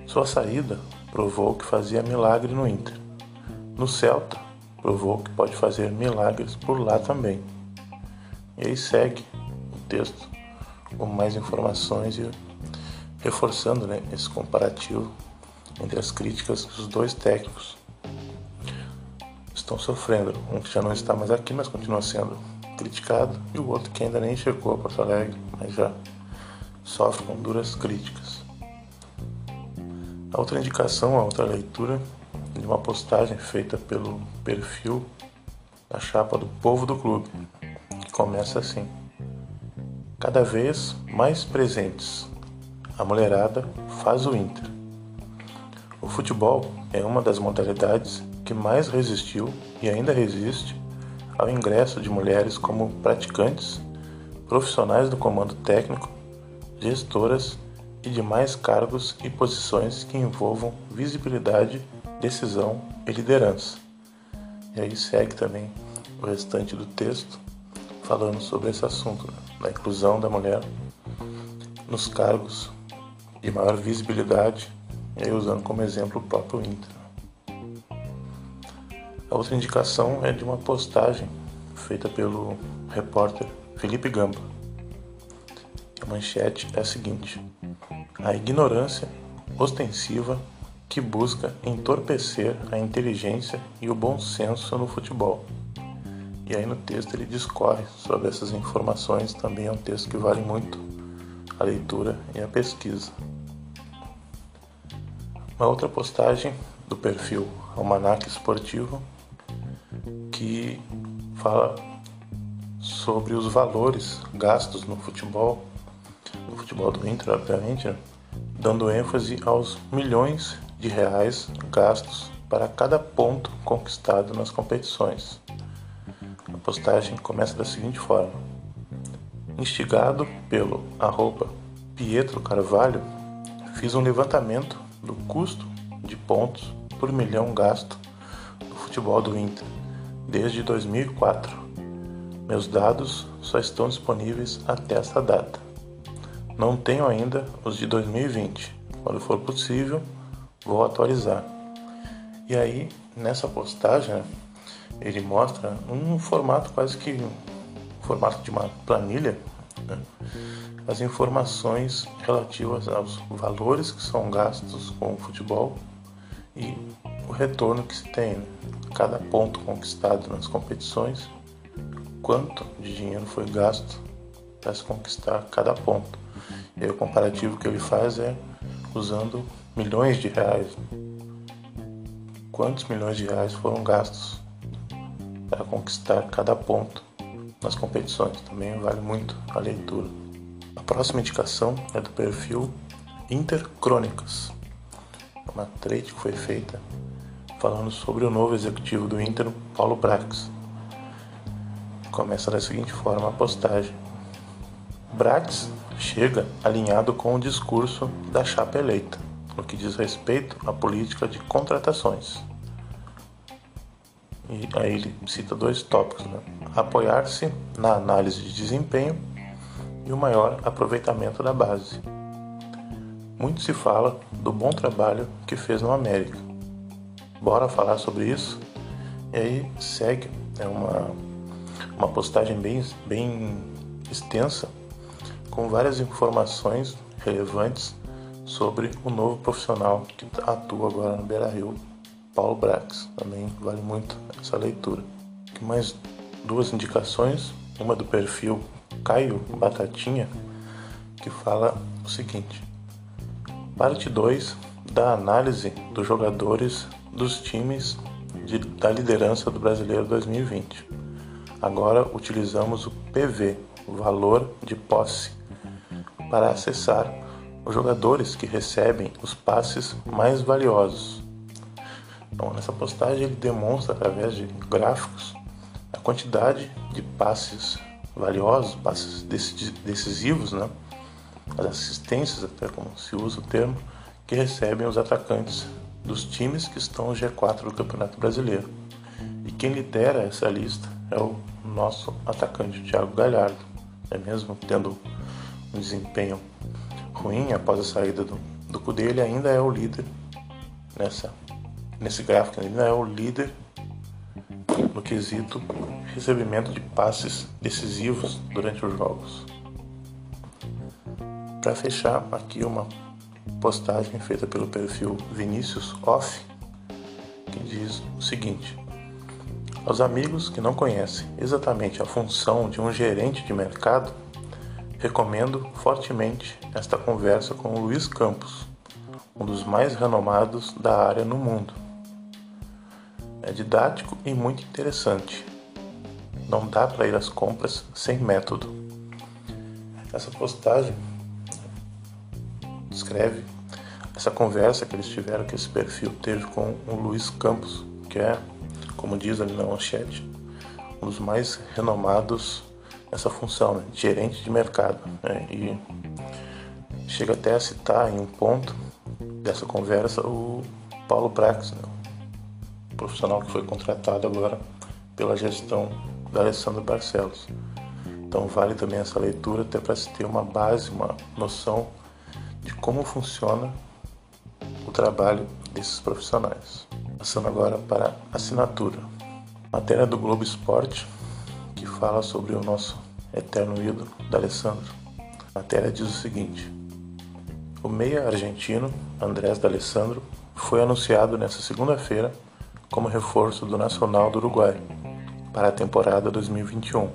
Sua 0.06 0.25
saída 0.25 0.79
provou 1.12 1.56
que 1.56 1.65
fazia 1.65 2.03
milagre 2.03 2.53
no 2.53 2.67
Inter. 2.67 2.94
No 3.75 3.88
Celta, 3.88 4.38
provou 4.82 5.20
que 5.20 5.32
pode 5.32 5.56
fazer 5.56 5.91
milagres 5.91 6.56
por 6.56 6.79
lá 6.79 7.00
também. 7.00 7.44
E 8.58 8.67
aí 8.67 8.77
segue 8.77 9.25
o 9.74 9.79
texto 9.89 10.29
com 10.98 11.06
mais 11.06 11.36
informações 11.36 12.17
e 12.17 12.29
reforçando 13.20 13.88
né, 13.88 14.01
esse 14.13 14.29
comparativo 14.29 15.12
entre 15.82 16.00
as 16.00 16.12
críticas 16.12 16.65
que 16.65 16.82
os 16.82 16.88
dois 16.88 17.13
técnicos 17.13 17.77
estão 19.53 19.77
sofrendo. 19.77 20.34
Um 20.51 20.60
que 20.60 20.72
já 20.72 20.82
não 20.82 20.94
está 20.94 21.13
mais 21.13 21.32
aqui, 21.32 21.53
mas 21.53 21.67
continua 21.67 22.01
sendo 22.01 22.38
criticado, 22.77 23.38
e 23.53 23.60
o 23.60 23.67
outro 23.67 23.91
que 23.91 24.03
ainda 24.03 24.19
nem 24.19 24.38
chegou 24.38 24.74
a 24.74 24.77
Porto 24.77 25.01
Alegre, 25.01 25.38
mas 25.60 25.74
já 25.74 25.91
sofre 26.84 27.25
com 27.25 27.36
duras 27.36 27.75
críticas. 27.75 28.41
A 30.31 30.39
outra 30.39 30.60
indicação, 30.60 31.17
a 31.17 31.24
outra 31.24 31.46
leitura 31.46 32.00
de 32.53 32.65
uma 32.65 32.77
postagem 32.77 33.38
feita 33.38 33.77
pelo 33.77 34.22
perfil 34.43 35.05
da 35.89 36.00
chapa 36.00 36.38
do 36.38 36.46
povo 36.62 36.86
do 36.86 36.96
clube, 36.96 37.29
que 38.05 38.12
começa 38.12 38.60
assim: 38.60 38.88
Cada 40.19 40.43
vez 40.43 40.96
mais 41.12 41.43
presentes, 41.43 42.27
a 42.98 43.03
mulherada 43.03 43.67
faz 44.03 44.25
o 44.25 44.35
Inter. 44.35 44.70
O 46.01 46.07
futebol 46.07 46.72
é 46.94 47.03
uma 47.03 47.22
das 47.22 47.40
modalidades 47.40 48.24
que 48.46 48.53
mais 48.53 48.87
resistiu 48.87 49.53
e 49.81 49.90
ainda 49.90 50.13
resiste 50.13 50.79
ao 51.37 51.50
ingresso 51.50 52.01
de 52.01 52.09
mulheres 52.09 52.57
como 52.57 52.89
praticantes, 53.01 53.79
profissionais 54.47 55.09
do 55.09 55.17
comando 55.17 55.53
técnico, 55.55 56.09
gestoras 56.79 57.57
e 58.03 58.09
demais 58.09 58.55
cargos 58.55 59.15
e 59.23 59.29
posições 59.29 60.03
que 60.03 60.17
envolvam 60.17 60.73
visibilidade 60.89 61.81
decisão 62.19 62.81
e 63.05 63.11
liderança. 63.11 63.77
E 64.75 64.81
aí 64.81 64.95
segue 64.95 65.35
também 65.35 65.69
o 66.21 66.25
restante 66.25 66.75
do 66.75 66.85
texto 66.85 67.39
falando 68.03 68.41
sobre 68.41 68.69
esse 68.69 68.85
assunto, 68.85 69.27
né? 69.27 69.37
da 69.61 69.69
inclusão 69.69 70.19
da 70.19 70.29
mulher 70.29 70.61
nos 71.87 72.07
cargos 72.07 72.69
de 73.41 73.51
maior 73.51 73.75
visibilidade, 73.75 74.71
e 75.17 75.23
aí 75.23 75.31
usando 75.31 75.63
como 75.63 75.81
exemplo 75.81 76.21
o 76.21 76.23
próprio 76.23 76.61
Inter. 76.61 76.97
A 79.29 79.35
outra 79.35 79.55
indicação 79.55 80.25
é 80.25 80.31
de 80.31 80.42
uma 80.42 80.55
postagem 80.55 81.27
feita 81.75 82.07
pelo 82.07 82.57
repórter 82.90 83.46
Felipe 83.75 84.09
Gamba. 84.09 84.40
A 86.01 86.05
manchete 86.05 86.68
é 86.74 86.79
a 86.79 86.85
seguinte: 86.85 87.42
A 88.24 88.33
ignorância 88.33 89.09
ostensiva 89.59 90.40
que 90.87 91.01
busca 91.01 91.53
entorpecer 91.61 92.55
a 92.72 92.79
inteligência 92.79 93.59
e 93.81 93.90
o 93.90 93.96
bom 93.96 94.18
senso 94.18 94.77
no 94.77 94.87
futebol. 94.87 95.46
E 96.46 96.55
aí 96.55 96.66
no 96.66 96.77
texto 96.77 97.13
ele 97.13 97.25
discorre 97.25 97.83
sobre 97.98 98.29
essas 98.29 98.51
informações, 98.51 99.33
também 99.33 99.66
é 99.66 99.72
um 99.72 99.77
texto 99.77 100.09
que 100.09 100.16
vale 100.16 100.40
muito 100.40 100.79
a 101.59 101.66
leitura 101.66 102.18
e 102.33 102.40
a 102.40 102.48
pesquisa. 102.48 103.11
Uma 105.59 105.68
outra 105.68 105.90
postagem 105.90 106.53
do 106.87 106.96
perfil 106.96 107.46
Almanac 107.75 108.25
Esportivo 108.25 109.01
que 110.31 110.79
fala 111.35 111.75
sobre 112.79 113.33
os 113.33 113.51
valores 113.51 114.21
gastos 114.33 114.83
no 114.83 114.95
futebol, 114.95 115.65
no 116.50 116.55
futebol 116.55 116.91
do 116.91 117.07
Inter, 117.07 117.33
obviamente, 117.33 117.87
né? 117.87 117.95
dando 118.59 118.89
ênfase 118.89 119.37
aos 119.45 119.77
milhões 119.91 120.57
de 120.79 120.87
reais 120.87 121.50
gastos 121.71 122.31
para 122.50 122.67
cada 122.67 122.97
ponto 122.97 123.51
conquistado 123.65 124.33
nas 124.33 124.50
competições. 124.50 125.41
A 126.53 126.57
postagem 126.59 127.17
começa 127.17 127.55
da 127.55 127.65
seguinte 127.65 128.00
forma: 128.00 128.33
Instigado 129.57 130.27
pelo 130.50 130.83
arroba 131.00 131.50
Pietro 131.95 132.39
Carvalho, 132.39 133.01
fiz 133.75 133.95
um 133.95 134.01
levantamento 134.01 134.79
do 135.03 135.13
custo 135.27 135.65
de 136.03 136.15
pontos 136.15 136.73
por 137.00 137.11
milhão 137.11 137.53
gasto 137.53 137.97
no 138.69 138.75
futebol 138.75 139.21
do 139.21 139.37
Inter 139.37 139.76
desde 140.27 140.61
2004. 140.61 141.55
Meus 142.48 142.68
dados 142.68 143.27
só 143.42 143.59
estão 143.59 143.87
disponíveis 143.87 144.59
até 144.68 144.96
essa 144.96 145.22
data. 145.22 145.59
Não 146.57 146.75
tenho 146.75 147.07
ainda 147.07 147.46
os 147.63 147.77
de 147.77 147.85
2020. 147.85 148.75
Quando 149.03 149.20
for 149.20 149.40
possível, 149.40 150.01
vou 150.66 150.83
atualizar. 150.83 151.44
E 152.48 152.55
aí, 152.55 152.90
nessa 153.16 153.48
postagem, 153.48 154.24
ele 155.00 155.22
mostra 155.22 155.77
um 155.90 156.18
formato 156.18 156.72
quase 156.74 156.98
que 156.98 157.11
um 157.11 157.29
formato 158.01 158.42
de 158.42 158.50
uma 158.50 158.70
planilha, 158.85 159.37
né? 159.85 159.98
as 160.87 161.01
informações 161.01 162.07
relativas 162.25 162.87
aos 162.87 163.18
valores 163.29 163.92
que 163.92 164.01
são 164.01 164.31
gastos 164.31 164.90
com 164.92 165.13
o 165.13 165.18
futebol 165.18 165.77
e 166.55 166.74
o 167.27 167.31
retorno 167.31 167.83
que 167.83 167.96
se 167.96 168.03
tem, 168.05 168.33
né? 168.35 168.46
cada 168.96 169.20
ponto 169.20 169.59
conquistado 169.59 170.27
nas 170.29 170.48
competições, 170.48 171.29
quanto 172.22 172.66
de 172.79 172.96
dinheiro 172.96 173.25
foi 173.25 173.46
gasto 173.46 174.01
para 174.61 174.74
se 174.74 174.83
conquistar 174.83 175.46
cada 175.51 175.74
ponto. 175.74 176.18
E 176.75 176.83
aí, 176.83 176.90
o 176.90 176.94
comparativo 176.96 177.57
que 177.57 177.68
ele 177.68 177.79
faz 177.79 178.18
é 178.18 178.35
usando 178.94 179.44
milhões 179.75 180.18
de 180.18 180.29
reais. 180.29 180.68
Quantos 182.51 182.85
milhões 182.85 183.18
de 183.18 183.25
reais 183.25 183.53
foram 183.53 183.83
gastos 183.83 184.40
para 185.50 185.63
conquistar 185.63 186.24
cada 186.29 186.55
ponto 186.55 187.03
nas 187.61 187.75
competições? 187.75 188.40
Também 188.42 188.79
vale 188.79 189.01
muito 189.01 189.35
a 189.50 189.59
leitura. 189.59 190.07
A 190.75 190.81
próxima 190.81 191.20
indicação 191.20 191.75
é 191.94 192.01
do 192.01 192.09
perfil 192.11 192.72
Intercrônicas, 193.29 194.51
uma 195.53 195.66
trade 195.81 196.03
que 196.03 196.20
foi 196.20 196.31
feita 196.31 196.79
falando 197.59 197.89
sobre 197.89 198.25
o 198.25 198.29
novo 198.29 198.53
executivo 198.53 199.07
do 199.07 199.20
Inter, 199.20 199.50
Paulo 199.75 199.96
Brax. 199.96 200.51
Começa 202.11 202.51
da 202.51 202.59
seguinte 202.59 202.93
forma 202.93 203.29
a 203.29 203.31
postagem. 203.31 203.93
Brax 205.13 205.70
chega 205.98 206.46
alinhado 206.63 207.13
com 207.13 207.35
o 207.35 207.39
discurso 207.39 208.07
da 208.31 208.43
chapa 208.43 208.77
eleita 208.77 209.17
no 209.55 209.63
que 209.63 209.75
diz 209.75 209.96
respeito 209.96 210.55
à 210.67 210.72
política 210.72 211.27
de 211.27 211.39
contratações. 211.39 212.39
E 214.50 214.70
aí 214.77 214.93
ele 214.93 215.15
cita 215.25 215.55
dois 215.55 215.81
tópicos: 215.81 216.25
né? 216.27 216.39
apoiar-se 216.75 217.51
na 217.77 217.96
análise 217.96 218.41
de 218.41 218.53
desempenho 218.53 219.20
e 220.05 220.13
o 220.13 220.17
maior 220.17 220.59
aproveitamento 220.63 221.41
da 221.41 221.51
base. 221.51 222.00
Muito 223.37 223.61
se 223.61 223.74
fala 223.74 224.20
do 224.31 224.51
bom 224.51 224.70
trabalho 224.70 225.27
que 225.46 225.55
fez 225.55 225.81
no 225.81 225.91
América. 225.91 226.47
Bora 227.41 227.67
falar 227.67 227.97
sobre 227.97 228.29
isso? 228.29 228.59
E 229.33 229.37
aí 229.37 229.71
segue 229.79 230.29
é 230.59 230.67
uma, 230.67 231.11
uma 231.97 232.07
postagem 232.07 232.59
bem, 232.59 232.83
bem 233.05 233.57
extensa 234.11 234.69
com 235.51 235.69
várias 235.69 236.00
informações 236.00 236.97
relevantes 237.23 237.95
sobre 238.45 238.91
o 239.03 239.09
novo 239.09 239.37
profissional 239.37 240.03
que 240.15 240.25
atua 240.45 240.89
agora 240.89 241.17
no 241.17 241.23
Beira 241.23 241.50
Rio, 241.50 241.75
Paulo 242.33 242.55
Brax. 242.55 243.09
Também 243.17 243.47
vale 243.59 243.81
muito 243.81 244.15
essa 244.39 244.57
leitura. 244.57 245.03
Mais 245.61 245.95
duas 246.45 246.71
indicações, 246.71 247.51
uma 247.79 247.95
do 247.95 248.05
perfil 248.05 248.59
Caio 249.03 249.39
Batatinha, 249.57 250.29
que 251.17 251.29
fala 251.29 251.77
o 252.05 252.09
seguinte: 252.09 252.63
Parte 253.75 254.09
2 254.09 254.55
da 254.91 255.13
análise 255.13 255.71
dos 255.93 256.07
jogadores 256.07 256.87
dos 257.11 257.39
times 257.39 257.98
de, 258.46 258.59
da 258.59 258.89
liderança 258.89 259.50
do 259.50 259.59
Brasileiro 259.59 260.05
2020. 260.05 260.87
Agora 261.61 262.07
utilizamos 262.15 262.85
o 262.85 262.91
PV, 263.11 263.57
o 263.87 263.93
valor 263.93 264.53
de 264.63 264.75
posse, 264.75 265.31
para 266.29 266.50
acessar 266.50 267.11
os 267.65 267.74
jogadores 267.74 268.35
que 268.35 268.46
recebem 268.46 269.11
os 269.22 269.33
passes 269.33 269.96
mais 270.05 270.41
valiosos. 270.41 271.22
Então, 272.31 272.53
nessa 272.53 272.72
postagem 272.72 273.24
ele 273.24 273.35
demonstra 273.35 273.93
através 273.93 274.35
de 274.35 274.46
gráficos 274.70 275.33
a 275.91 275.98
quantidade 275.98 276.72
de 276.93 277.01
passes 277.01 277.79
valiosos, 278.15 278.75
passes 278.75 279.24
decisivos, 279.24 280.53
né? 280.53 280.70
as 281.57 281.65
assistências, 281.65 282.43
até 282.43 282.67
como 282.67 282.98
se 282.98 283.15
usa 283.15 283.39
o 283.39 283.43
termo, 283.43 283.75
que 284.25 284.35
recebem 284.35 284.85
os 284.85 284.98
atacantes 284.98 285.65
dos 286.07 286.24
times 286.24 286.67
que 286.67 286.77
estão 286.77 287.09
no 287.09 287.13
G4 287.13 287.63
do 287.63 287.74
Campeonato 287.74 288.17
Brasileiro. 288.17 288.70
E 289.46 289.51
quem 289.51 289.74
lidera 289.74 290.24
essa 290.24 290.48
lista 290.48 290.87
é 291.11 291.20
o 291.20 291.35
nosso 291.63 292.13
atacante, 292.25 292.81
Thiago 292.81 293.13
Galhardo. 293.13 293.57
É 294.09 294.17
mesmo 294.17 294.55
tendo 294.55 294.98
um 295.74 295.79
desempenho 295.79 296.39
ruim 297.13 297.51
após 297.51 297.79
a 297.79 297.83
saída 297.83 298.24
do, 298.24 298.39
do 298.70 298.79
Cudê, 298.79 299.09
ele 299.09 299.22
ainda 299.22 299.50
é 299.50 299.59
o 299.59 299.70
líder 299.70 300.05
nessa, 300.98 301.33
nesse 302.00 302.24
gráfico, 302.24 302.61
ele 302.61 302.70
ainda 302.70 302.85
é 302.85 302.91
o 302.91 303.03
líder 303.03 303.51
no 304.93 305.01
quesito 305.01 305.61
recebimento 306.13 306.72
de 306.72 306.79
passes 306.79 307.48
decisivos 307.61 308.39
durante 308.53 308.85
os 308.85 308.98
jogos. 308.98 309.46
Para 311.61 311.75
fechar, 311.75 312.25
aqui 312.31 312.63
uma 312.63 312.87
postagem 313.62 314.20
feita 314.20 314.46
pelo 314.46 314.68
perfil 314.68 315.18
Vinícius 315.31 315.96
Off, 316.03 316.42
que 317.51 317.60
diz 317.60 318.01
o 318.18 318.22
seguinte: 318.22 318.77
Aos 319.86 320.01
amigos 320.01 320.50
que 320.50 320.62
não 320.62 320.74
conhecem 320.74 321.27
exatamente 321.38 322.01
a 322.01 322.05
função 322.05 322.70
de 322.70 322.79
um 322.79 322.92
gerente 322.92 323.44
de 323.46 323.53
mercado, 323.53 324.14
recomendo 325.00 325.68
fortemente 325.75 326.57
esta 326.74 326.98
conversa 326.98 327.53
com 327.53 327.74
o 327.74 327.79
Luiz 327.79 328.07
Campos, 328.07 328.66
um 329.36 329.46
dos 329.46 329.64
mais 329.64 329.96
renomados 329.96 330.74
da 330.74 331.07
área 331.07 331.24
no 331.24 331.38
mundo. 331.38 331.74
É 333.42 333.51
didático 333.51 334.18
e 334.25 334.33
muito 334.33 334.64
interessante. 334.64 335.46
Não 336.50 336.68
dá 336.68 336.88
para 336.88 337.07
ir 337.07 337.16
às 337.16 337.29
compras 337.29 337.86
sem 337.94 338.18
método. 338.18 338.75
Essa 340.12 340.31
postagem 340.31 340.94
descreve 342.98 343.44
essa 344.16 344.31
conversa 344.31 344.86
que 344.86 344.96
eles 344.96 345.07
tiveram, 345.07 345.46
que 345.46 345.53
esse 345.53 345.70
perfil 345.70 346.12
teve 346.22 346.46
com 346.48 346.75
o 346.88 346.96
Luiz 346.96 347.29
Campos, 347.29 347.86
que 348.10 348.18
é, 348.18 348.38
como 348.96 349.16
diz 349.18 349.40
ali 349.40 349.53
na 349.53 349.64
manchete, 349.64 350.27
um 351.01 351.05
dos 351.05 351.20
mais 351.20 351.60
renomados 351.75 352.64
nessa 353.12 353.29
função, 353.29 353.75
né? 353.75 353.83
gerente 353.94 354.44
de 354.44 354.50
mercado. 354.50 355.00
Né? 355.22 355.48
E 355.51 355.77
chega 357.07 357.33
até 357.33 357.53
a 357.53 357.60
citar 357.60 358.12
em 358.12 358.20
um 358.20 358.25
ponto 358.25 358.75
dessa 359.44 359.66
conversa 359.66 360.22
o 360.22 360.64
Paulo 361.07 361.29
Brax, 361.29 361.72
né? 361.72 361.81
o 362.92 362.96
profissional 362.96 363.42
que 363.42 363.51
foi 363.51 363.64
contratado 363.64 364.25
agora 364.25 364.60
pela 365.16 365.38
gestão 365.38 365.90
da 366.33 366.42
Alessandro 366.42 366.81
Barcelos. 366.81 367.48
Então 368.24 368.48
vale 368.48 368.74
também 368.74 369.00
essa 369.00 369.20
leitura 369.20 369.62
até 369.62 369.79
para 369.79 369.96
se 369.96 370.10
ter 370.10 370.25
uma 370.25 370.44
base, 370.44 370.90
uma 370.90 371.16
noção 371.38 371.88
de 372.68 372.74
como 372.74 373.01
funciona 373.01 373.72
o 374.86 374.92
trabalho 374.92 375.48
desses 375.74 376.01
profissionais. 376.01 376.86
Passando 377.18 377.48
agora 377.48 377.77
para 377.77 378.18
assinatura. 378.34 379.00
Matéria 379.72 380.06
do 380.06 380.18
Globo 380.18 380.44
Esporte 380.44 381.08
que 381.77 381.86
fala 381.86 382.22
sobre 382.22 382.56
o 382.56 382.62
nosso 382.62 383.00
eterno 383.34 383.82
ídolo, 383.82 384.10
D'Alessandro. 384.30 384.94
A 385.56 385.60
matéria 385.60 385.90
diz 385.90 386.08
o 386.08 386.12
seguinte: 386.12 386.70
O 387.82 387.88
meia 387.88 388.27
argentino 388.27 388.94
Andrés 389.22 389.58
D'Alessandro 389.58 390.22
foi 390.53 390.82
anunciado 390.82 391.38
nesta 391.38 391.62
segunda-feira 391.62 392.34
como 392.92 393.08
reforço 393.08 393.66
do 393.66 393.77
Nacional 393.77 394.30
do 394.30 394.40
Uruguai 394.40 394.75
para 395.53 395.70
a 395.70 395.72
temporada 395.72 396.30
2021. 396.30 397.10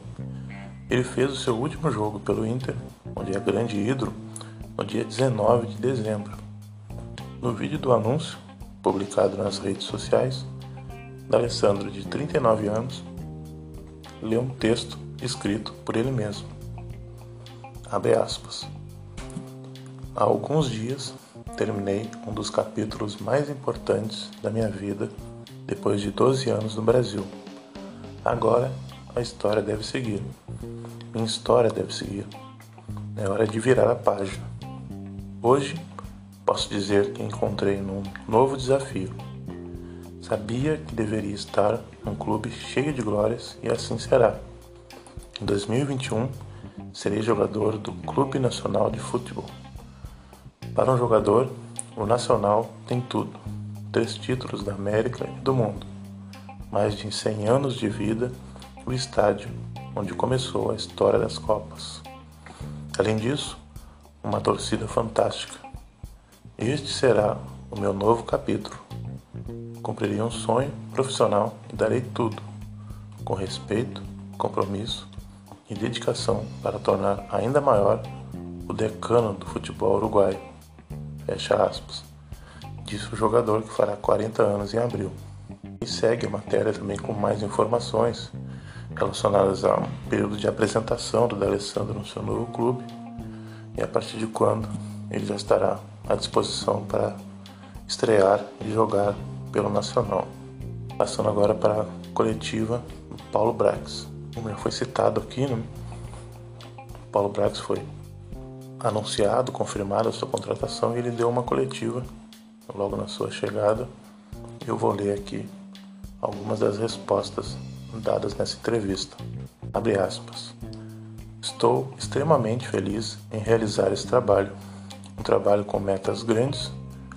Ele 0.88 1.05
fez 1.05 1.31
o 1.31 1.37
seu 1.37 1.55
último 1.59 1.91
jogo 1.91 2.21
pelo 2.21 2.47
Inter, 2.47 2.75
onde 3.15 3.37
é 3.37 3.41
grande 3.41 3.77
ídolo, 3.77 4.15
no 4.76 4.85
dia 4.85 5.04
19 5.04 5.66
de 5.66 5.76
dezembro. 5.76 6.37
No 7.40 7.52
vídeo 7.52 7.78
do 7.78 7.92
anúncio, 7.92 8.38
publicado 8.82 9.37
nas 9.37 9.58
redes 9.58 9.85
sociais, 9.85 10.46
D'Alessandro, 11.28 11.90
de 11.90 12.06
39 12.06 12.68
anos, 12.68 13.02
lê 14.20 14.37
um 14.37 14.48
texto 14.48 14.98
escrito 15.22 15.72
por 15.85 15.96
ele 15.96 16.11
mesmo. 16.11 16.46
Abre 17.90 18.14
aspas. 18.14 18.66
Há 20.14 20.24
alguns 20.24 20.70
dias 20.70 21.14
terminei 21.56 22.11
um 22.26 22.32
dos 22.32 22.50
capítulos 22.50 23.16
mais 23.16 23.48
importantes 23.48 24.30
da 24.42 24.50
minha 24.50 24.68
vida 24.68 25.08
depois 25.66 26.00
de 26.00 26.11
12 26.11 26.50
anos 26.50 26.76
no 26.76 26.82
Brasil. 26.82 27.24
Agora 28.24 28.70
a 29.14 29.20
história 29.20 29.62
deve 29.62 29.85
seguir. 29.85 30.22
Minha 31.14 31.26
história 31.26 31.70
deve 31.70 31.94
seguir. 31.94 32.26
É 33.16 33.28
hora 33.28 33.46
de 33.46 33.58
virar 33.58 33.90
a 33.90 33.94
página. 33.94 34.52
Hoje 35.44 35.74
posso 36.46 36.68
dizer 36.68 37.12
que 37.14 37.20
encontrei 37.20 37.81
num 37.81 38.05
novo 38.28 38.57
desafio. 38.57 39.12
Sabia 40.20 40.76
que 40.76 40.94
deveria 40.94 41.35
estar 41.35 41.81
num 42.05 42.14
clube 42.14 42.48
cheio 42.48 42.92
de 42.92 43.02
glórias 43.02 43.59
e 43.61 43.68
assim 43.68 43.98
será. 43.98 44.38
Em 45.40 45.44
2021, 45.44 46.28
serei 46.94 47.22
jogador 47.22 47.76
do 47.76 47.90
Clube 47.92 48.38
Nacional 48.38 48.88
de 48.88 49.00
Futebol. 49.00 49.46
Para 50.76 50.92
um 50.92 50.96
jogador, 50.96 51.50
o 51.96 52.07
Nacional 52.07 52.70
tem 52.87 53.00
tudo: 53.00 53.33
três 53.90 54.14
títulos 54.14 54.62
da 54.62 54.74
América 54.74 55.28
e 55.28 55.40
do 55.40 55.52
mundo, 55.52 55.85
mais 56.70 56.96
de 56.96 57.11
100 57.11 57.48
anos 57.48 57.74
de 57.74 57.88
vida, 57.88 58.31
o 58.87 58.92
estádio 58.92 59.50
onde 59.96 60.14
começou 60.14 60.70
a 60.70 60.76
história 60.76 61.18
das 61.18 61.37
Copas. 61.37 62.00
Além 62.96 63.16
disso, 63.16 63.61
uma 64.22 64.40
torcida 64.40 64.87
fantástica. 64.87 65.58
Este 66.56 66.88
será 66.88 67.37
o 67.70 67.78
meu 67.78 67.92
novo 67.92 68.22
capítulo. 68.22 68.76
Cumprirei 69.82 70.22
um 70.22 70.30
sonho 70.30 70.70
profissional 70.92 71.56
e 71.72 71.76
darei 71.76 72.00
tudo, 72.00 72.40
com 73.24 73.35
respeito, 73.35 74.00
compromisso 74.38 75.08
e 75.68 75.74
dedicação 75.74 76.44
para 76.62 76.78
tornar 76.78 77.26
ainda 77.32 77.61
maior 77.61 78.00
o 78.68 78.72
decano 78.72 79.32
do 79.32 79.46
futebol 79.46 79.96
uruguaio. 79.96 80.38
Fecha 81.26 81.56
aspas. 81.56 82.04
Disse 82.85 83.12
o 83.12 83.16
jogador 83.16 83.62
que 83.62 83.72
fará 83.72 83.96
40 83.96 84.42
anos 84.42 84.72
em 84.72 84.78
abril. 84.78 85.11
E 85.80 85.87
segue 85.87 86.26
a 86.26 86.30
matéria 86.30 86.72
também 86.72 86.96
com 86.96 87.12
mais 87.12 87.42
informações 87.42 88.30
relacionadas 88.94 89.64
ao 89.64 89.82
período 90.08 90.37
de 90.37 90.46
apresentação 90.46 91.26
do 91.26 91.35
D'Alessandro 91.35 91.98
no 91.98 92.06
seu 92.06 92.22
novo 92.22 92.46
clube 92.52 93.02
e 93.76 93.82
a 93.82 93.87
partir 93.87 94.18
de 94.18 94.26
quando 94.26 94.68
ele 95.11 95.24
já 95.26 95.37
estará 95.37 95.78
à 96.08 96.14
disposição 96.14 96.85
para 96.85 97.16
estrear 97.87 98.44
e 98.64 98.72
jogar 98.72 99.14
pelo 99.50 99.68
Nacional. 99.68 100.26
Passando 100.96 101.28
agora 101.28 101.54
para 101.54 101.82
a 101.82 101.87
coletiva 102.14 102.82
Paulo 103.30 103.52
Brax. 103.52 104.06
Como 104.35 104.48
já 104.48 104.56
foi 104.56 104.70
citado 104.70 105.20
aqui, 105.20 105.46
né? 105.46 105.62
Paulo 107.11 107.28
Brax 107.28 107.58
foi 107.58 107.82
anunciado, 108.80 109.52
confirmada 109.52 110.08
a 110.08 110.12
sua 110.12 110.28
contratação 110.28 110.96
e 110.96 110.98
ele 110.98 111.11
deu 111.11 111.28
uma 111.28 111.42
coletiva 111.42 112.02
logo 112.74 112.96
na 112.96 113.06
sua 113.06 113.30
chegada. 113.30 113.88
Eu 114.66 114.76
vou 114.76 114.92
ler 114.92 115.18
aqui 115.18 115.46
algumas 116.20 116.61
das 116.61 116.78
respostas 116.78 117.56
dadas 117.94 118.35
nessa 118.35 118.56
entrevista. 118.56 119.16
Abre 119.72 119.98
aspas. 119.98 120.54
Estou 121.42 121.92
extremamente 121.98 122.68
feliz 122.68 123.18
em 123.33 123.38
realizar 123.38 123.92
esse 123.92 124.07
trabalho. 124.07 124.52
um 125.18 125.24
trabalho 125.24 125.64
com 125.64 125.81
metas 125.81 126.22
grandes, 126.22 126.70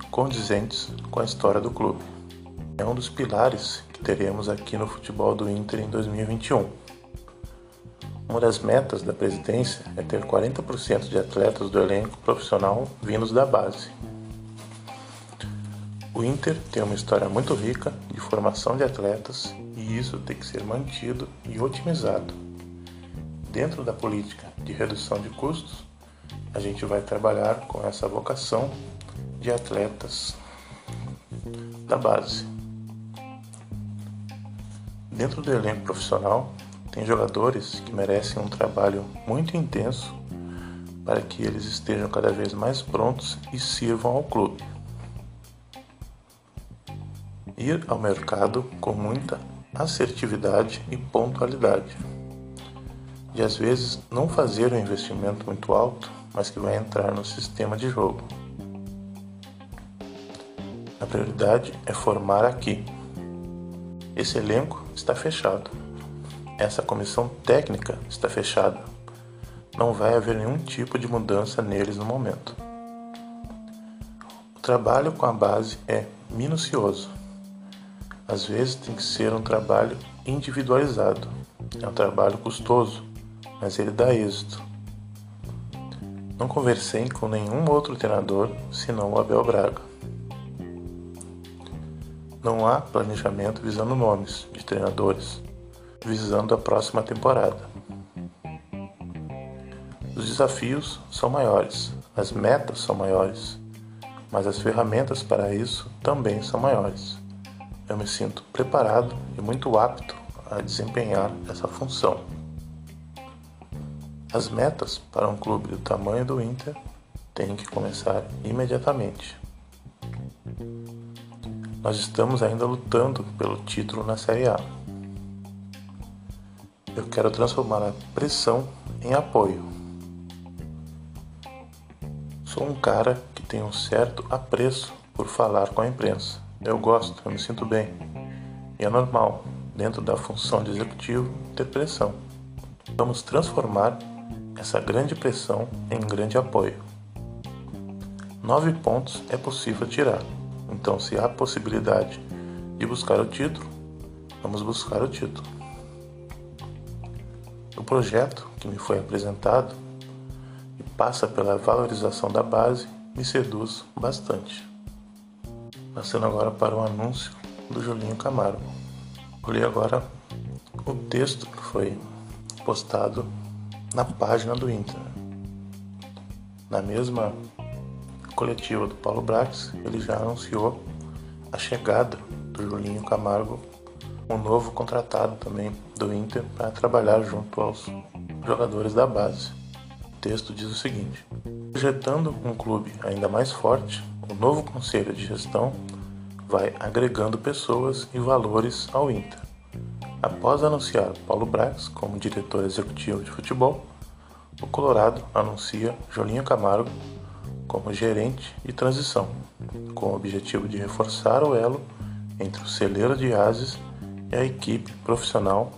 condizentes 0.10 0.90
com 1.12 1.20
a 1.20 1.24
história 1.24 1.62
do 1.62 1.70
clube. 1.70 2.04
É 2.76 2.84
um 2.84 2.96
dos 2.96 3.08
pilares 3.08 3.84
que 3.94 4.04
teremos 4.04 4.50
aqui 4.50 4.78
no 4.78 4.88
futebol 4.88 5.36
do 5.36 5.48
Inter 5.48 5.82
em 5.82 5.90
2021. 5.90 6.68
Uma 8.28 8.40
das 8.40 8.58
metas 8.58 9.04
da 9.04 9.14
presidência 9.14 9.86
é 9.96 10.02
ter 10.02 10.26
40% 10.26 11.08
de 11.08 11.20
atletas 11.20 11.70
do 11.70 11.80
elenco 11.80 12.18
profissional 12.18 12.88
vindos 13.04 13.32
da 13.32 13.46
base. 13.46 13.92
O 16.16 16.24
Inter 16.24 16.58
tem 16.72 16.82
uma 16.82 16.96
história 16.96 17.30
muito 17.30 17.54
rica 17.54 17.94
de 18.12 18.20
formação 18.20 18.76
de 18.76 18.84
atletas 18.84 19.54
e 19.78 20.00
isso 20.00 20.18
tem 20.18 20.36
que 20.36 20.48
ser 20.48 20.64
mantido 20.64 21.30
e 21.48 21.62
otimizado. 21.62 22.45
Dentro 23.56 23.86
da 23.86 23.94
política 23.94 24.52
de 24.58 24.74
redução 24.74 25.18
de 25.22 25.30
custos, 25.30 25.86
a 26.54 26.60
gente 26.60 26.84
vai 26.84 27.00
trabalhar 27.00 27.62
com 27.70 27.88
essa 27.88 28.06
vocação 28.06 28.70
de 29.40 29.50
atletas 29.50 30.36
da 31.88 31.96
base. 31.96 32.46
Dentro 35.10 35.42
do 35.42 35.54
elenco 35.54 35.84
profissional, 35.84 36.54
tem 36.92 37.06
jogadores 37.06 37.80
que 37.86 37.94
merecem 37.94 38.44
um 38.44 38.50
trabalho 38.50 39.06
muito 39.26 39.56
intenso 39.56 40.14
para 41.06 41.22
que 41.22 41.42
eles 41.42 41.64
estejam 41.64 42.10
cada 42.10 42.34
vez 42.34 42.54
mais 42.54 42.82
prontos 42.82 43.38
e 43.54 43.58
sirvam 43.58 44.18
ao 44.18 44.24
clube 44.24 44.62
ir 47.58 47.86
ao 47.88 47.98
mercado 47.98 48.64
com 48.82 48.92
muita 48.92 49.40
assertividade 49.74 50.82
e 50.92 50.98
pontualidade. 50.98 51.96
E 53.36 53.42
às 53.42 53.58
vezes 53.58 54.00
não 54.10 54.28
fazer 54.28 54.74
um 54.74 54.80
investimento 54.80 55.46
muito 55.46 55.74
alto, 55.74 56.10
mas 56.34 56.50
que 56.50 56.60
vai 56.60 56.78
entrar 56.78 57.14
no 57.14 57.24
sistema 57.24 57.78
de 57.78 57.90
jogo. 57.90 58.22
A 61.00 61.06
prioridade 61.06 61.74
é 61.86 61.94
formar 61.94 62.46
aqui. 62.46 62.84
Esse 64.16 64.38
elenco 64.38 64.84
está 64.96 65.14
fechado. 65.14 65.70
Essa 66.58 66.82
comissão 66.82 67.28
técnica 67.44 68.00
está 68.10 68.30
fechada. 68.30 68.80
Não 69.78 69.94
vai 69.94 70.16
haver 70.16 70.38
nenhum 70.38 70.58
tipo 70.58 70.98
de 70.98 71.08
mudança 71.08 71.62
neles 71.62 71.98
no 71.98 72.06
momento. 72.06 72.56
O 74.56 74.60
trabalho 74.60 75.12
com 75.12 75.26
a 75.26 75.34
base 75.34 75.78
é 75.86 76.06
minucioso 76.30 77.10
às 78.28 78.46
vezes 78.46 78.76
tem 78.76 78.96
que 78.96 79.04
ser 79.04 79.32
um 79.34 79.42
trabalho 79.42 79.98
individualizado. 80.26 81.28
É 81.80 81.88
um 81.88 81.94
trabalho 81.94 82.38
custoso, 82.40 83.05
mas 83.62 83.80
ele 83.80 83.92
dá 83.92 84.14
êxito. 84.14 84.62
Não 86.38 86.48
conversei 86.48 87.10
com 87.10 87.28
nenhum 87.28 87.70
outro 87.70 87.96
treinador 87.96 88.50
senão 88.72 89.14
o 89.14 89.20
Abel 89.20 89.44
Braga. 89.44 89.82
Não 92.44 92.68
há 92.68 92.82
planejamento 92.82 93.62
visando 93.62 93.96
nomes 93.96 94.48
de 94.54 94.64
treinadores, 94.64 95.42
visando 96.06 96.54
a 96.54 96.58
próxima 96.58 97.02
temporada. 97.02 97.70
Os 100.16 100.28
desafios 100.28 101.00
são 101.12 101.30
maiores, 101.30 101.92
as 102.16 102.32
metas 102.32 102.80
são 102.80 102.96
maiores, 102.96 103.60
mas 104.32 104.46
as 104.48 104.60
ferramentas 104.60 105.24
para 105.24 105.54
isso 105.54 105.90
também 106.02 106.42
são 106.42 106.60
maiores 106.60 107.18
eu 107.88 107.98
me 107.98 108.08
sinto 108.08 108.44
preparado 108.52 109.16
e 109.38 109.42
muito 109.42 109.78
apto 109.78 110.16
a 110.50 110.62
desempenhar 110.62 111.32
essa 111.50 111.68
função. 111.68 112.22
As 114.34 114.50
metas 114.50 114.98
para 114.98 115.28
um 115.28 115.38
clube 115.38 115.70
do 115.70 115.78
tamanho 115.78 116.26
do 116.26 116.42
Inter 116.42 116.76
têm 117.34 117.56
que 117.56 117.68
começar 117.68 118.24
imediatamente. 118.44 119.38
Nós 121.82 121.98
estamos 121.98 122.42
ainda 122.42 122.66
lutando 122.66 123.24
pelo 123.38 123.58
título 123.58 124.04
na 124.06 124.18
Série 124.18 124.48
A. 124.48 124.58
Eu 126.96 127.06
quero 127.08 127.30
transformar 127.30 127.84
a 127.84 127.94
pressão 128.14 128.68
em 129.02 129.14
apoio. 129.14 129.64
Sou 132.44 132.68
um 132.68 132.74
cara 132.74 133.22
que 133.36 133.44
tem 133.44 133.62
um 133.62 133.72
certo 133.72 134.26
apreço 134.30 134.94
por 135.14 135.28
falar 135.28 135.70
com 135.70 135.82
a 135.82 135.88
imprensa. 135.88 136.40
Eu 136.62 136.78
gosto, 136.78 137.22
eu 137.24 137.32
me 137.32 137.38
sinto 137.38 137.66
bem. 137.66 137.94
E 138.80 138.84
é 138.84 138.90
normal, 138.90 139.46
dentro 139.76 140.02
da 140.02 140.18
função 140.18 140.64
de 140.64 140.72
executivo, 140.72 141.30
ter 141.56 141.66
pressão. 141.66 142.14
Vamos 142.96 143.22
transformar 143.22 144.00
essa 144.58 144.80
grande 144.80 145.16
pressão 145.16 145.68
em 145.90 146.00
grande 146.00 146.38
apoio. 146.38 146.76
Nove 148.44 148.74
pontos 148.74 149.24
é 149.30 149.38
possível 149.38 149.88
tirar, 149.88 150.22
então, 150.72 151.00
se 151.00 151.18
há 151.18 151.28
possibilidade 151.30 152.20
de 152.78 152.86
buscar 152.86 153.20
o 153.20 153.26
título, 153.26 153.66
vamos 154.42 154.62
buscar 154.62 155.02
o 155.02 155.08
título. 155.08 155.48
O 157.78 157.84
projeto 157.84 158.48
que 158.60 158.68
me 158.68 158.78
foi 158.78 159.00
apresentado 159.00 159.76
e 160.80 160.84
passa 160.98 161.28
pela 161.28 161.58
valorização 161.58 162.30
da 162.30 162.42
base 162.42 162.88
me 163.16 163.24
seduz 163.24 163.86
bastante. 164.00 164.68
Passando 165.94 166.26
agora 166.26 166.52
para 166.52 166.76
o 166.76 166.84
anúncio 166.84 167.32
do 167.70 167.82
Julinho 167.82 168.16
Camargo. 168.16 168.62
Vou 169.42 169.54
ler 169.54 169.66
agora 169.66 170.04
o 170.86 170.94
texto 170.94 171.46
que 171.48 171.62
foi 171.64 171.98
postado 172.66 173.26
na 173.96 174.04
página 174.04 174.54
do 174.54 174.70
Inter. 174.70 175.00
Na 176.70 176.82
mesma 176.82 177.32
coletiva 178.36 178.86
do 178.86 178.96
Paulo 178.96 179.22
Brax, 179.22 179.74
ele 179.86 180.02
já 180.02 180.18
anunciou 180.18 180.84
a 181.50 181.58
chegada 181.58 182.18
do 182.52 182.62
Julinho 182.70 183.02
Camargo, 183.06 183.58
um 184.30 184.38
novo 184.38 184.72
contratado 184.72 185.38
também 185.38 185.72
do 185.98 186.14
Inter 186.14 186.44
para 186.58 186.72
trabalhar 186.72 187.24
junto 187.24 187.62
aos 187.62 187.86
jogadores 188.46 188.94
da 188.94 189.08
base. 189.08 189.52
O 190.04 190.18
texto 190.20 190.54
diz 190.54 190.68
o 190.68 190.76
seguinte: 190.76 191.26
projetando 191.72 192.36
um 192.44 192.54
clube 192.54 192.92
ainda 193.02 193.30
mais 193.30 193.50
forte, 193.50 194.04
o 194.30 194.34
novo 194.34 194.64
conselho 194.64 195.14
de 195.14 195.26
gestão 195.26 195.72
vai 196.50 196.76
agregando 196.82 197.38
pessoas 197.38 198.10
e 198.14 198.20
valores 198.20 198.90
ao 198.92 199.10
Inter. 199.10 199.45
Após 200.26 200.64
anunciar 200.64 201.14
Paulo 201.28 201.46
Brax 201.46 201.88
como 201.88 202.18
diretor 202.18 202.66
executivo 202.66 203.24
de 203.24 203.30
futebol, 203.30 203.86
o 204.60 204.66
Colorado 204.66 205.24
anuncia 205.32 205.96
Jolinho 206.10 206.44
Camargo 206.44 206.90
como 207.68 207.94
gerente 207.94 208.56
de 208.66 208.74
transição, 208.74 209.28
com 209.94 210.08
o 210.08 210.16
objetivo 210.16 210.68
de 210.68 210.80
reforçar 210.80 211.44
o 211.44 211.54
elo 211.54 211.80
entre 212.40 212.64
o 212.64 212.68
celeiro 212.68 213.16
de 213.16 213.36
ases 213.36 213.78
e 214.32 214.36
a 214.36 214.44
equipe 214.44 214.92
profissional 215.04 215.72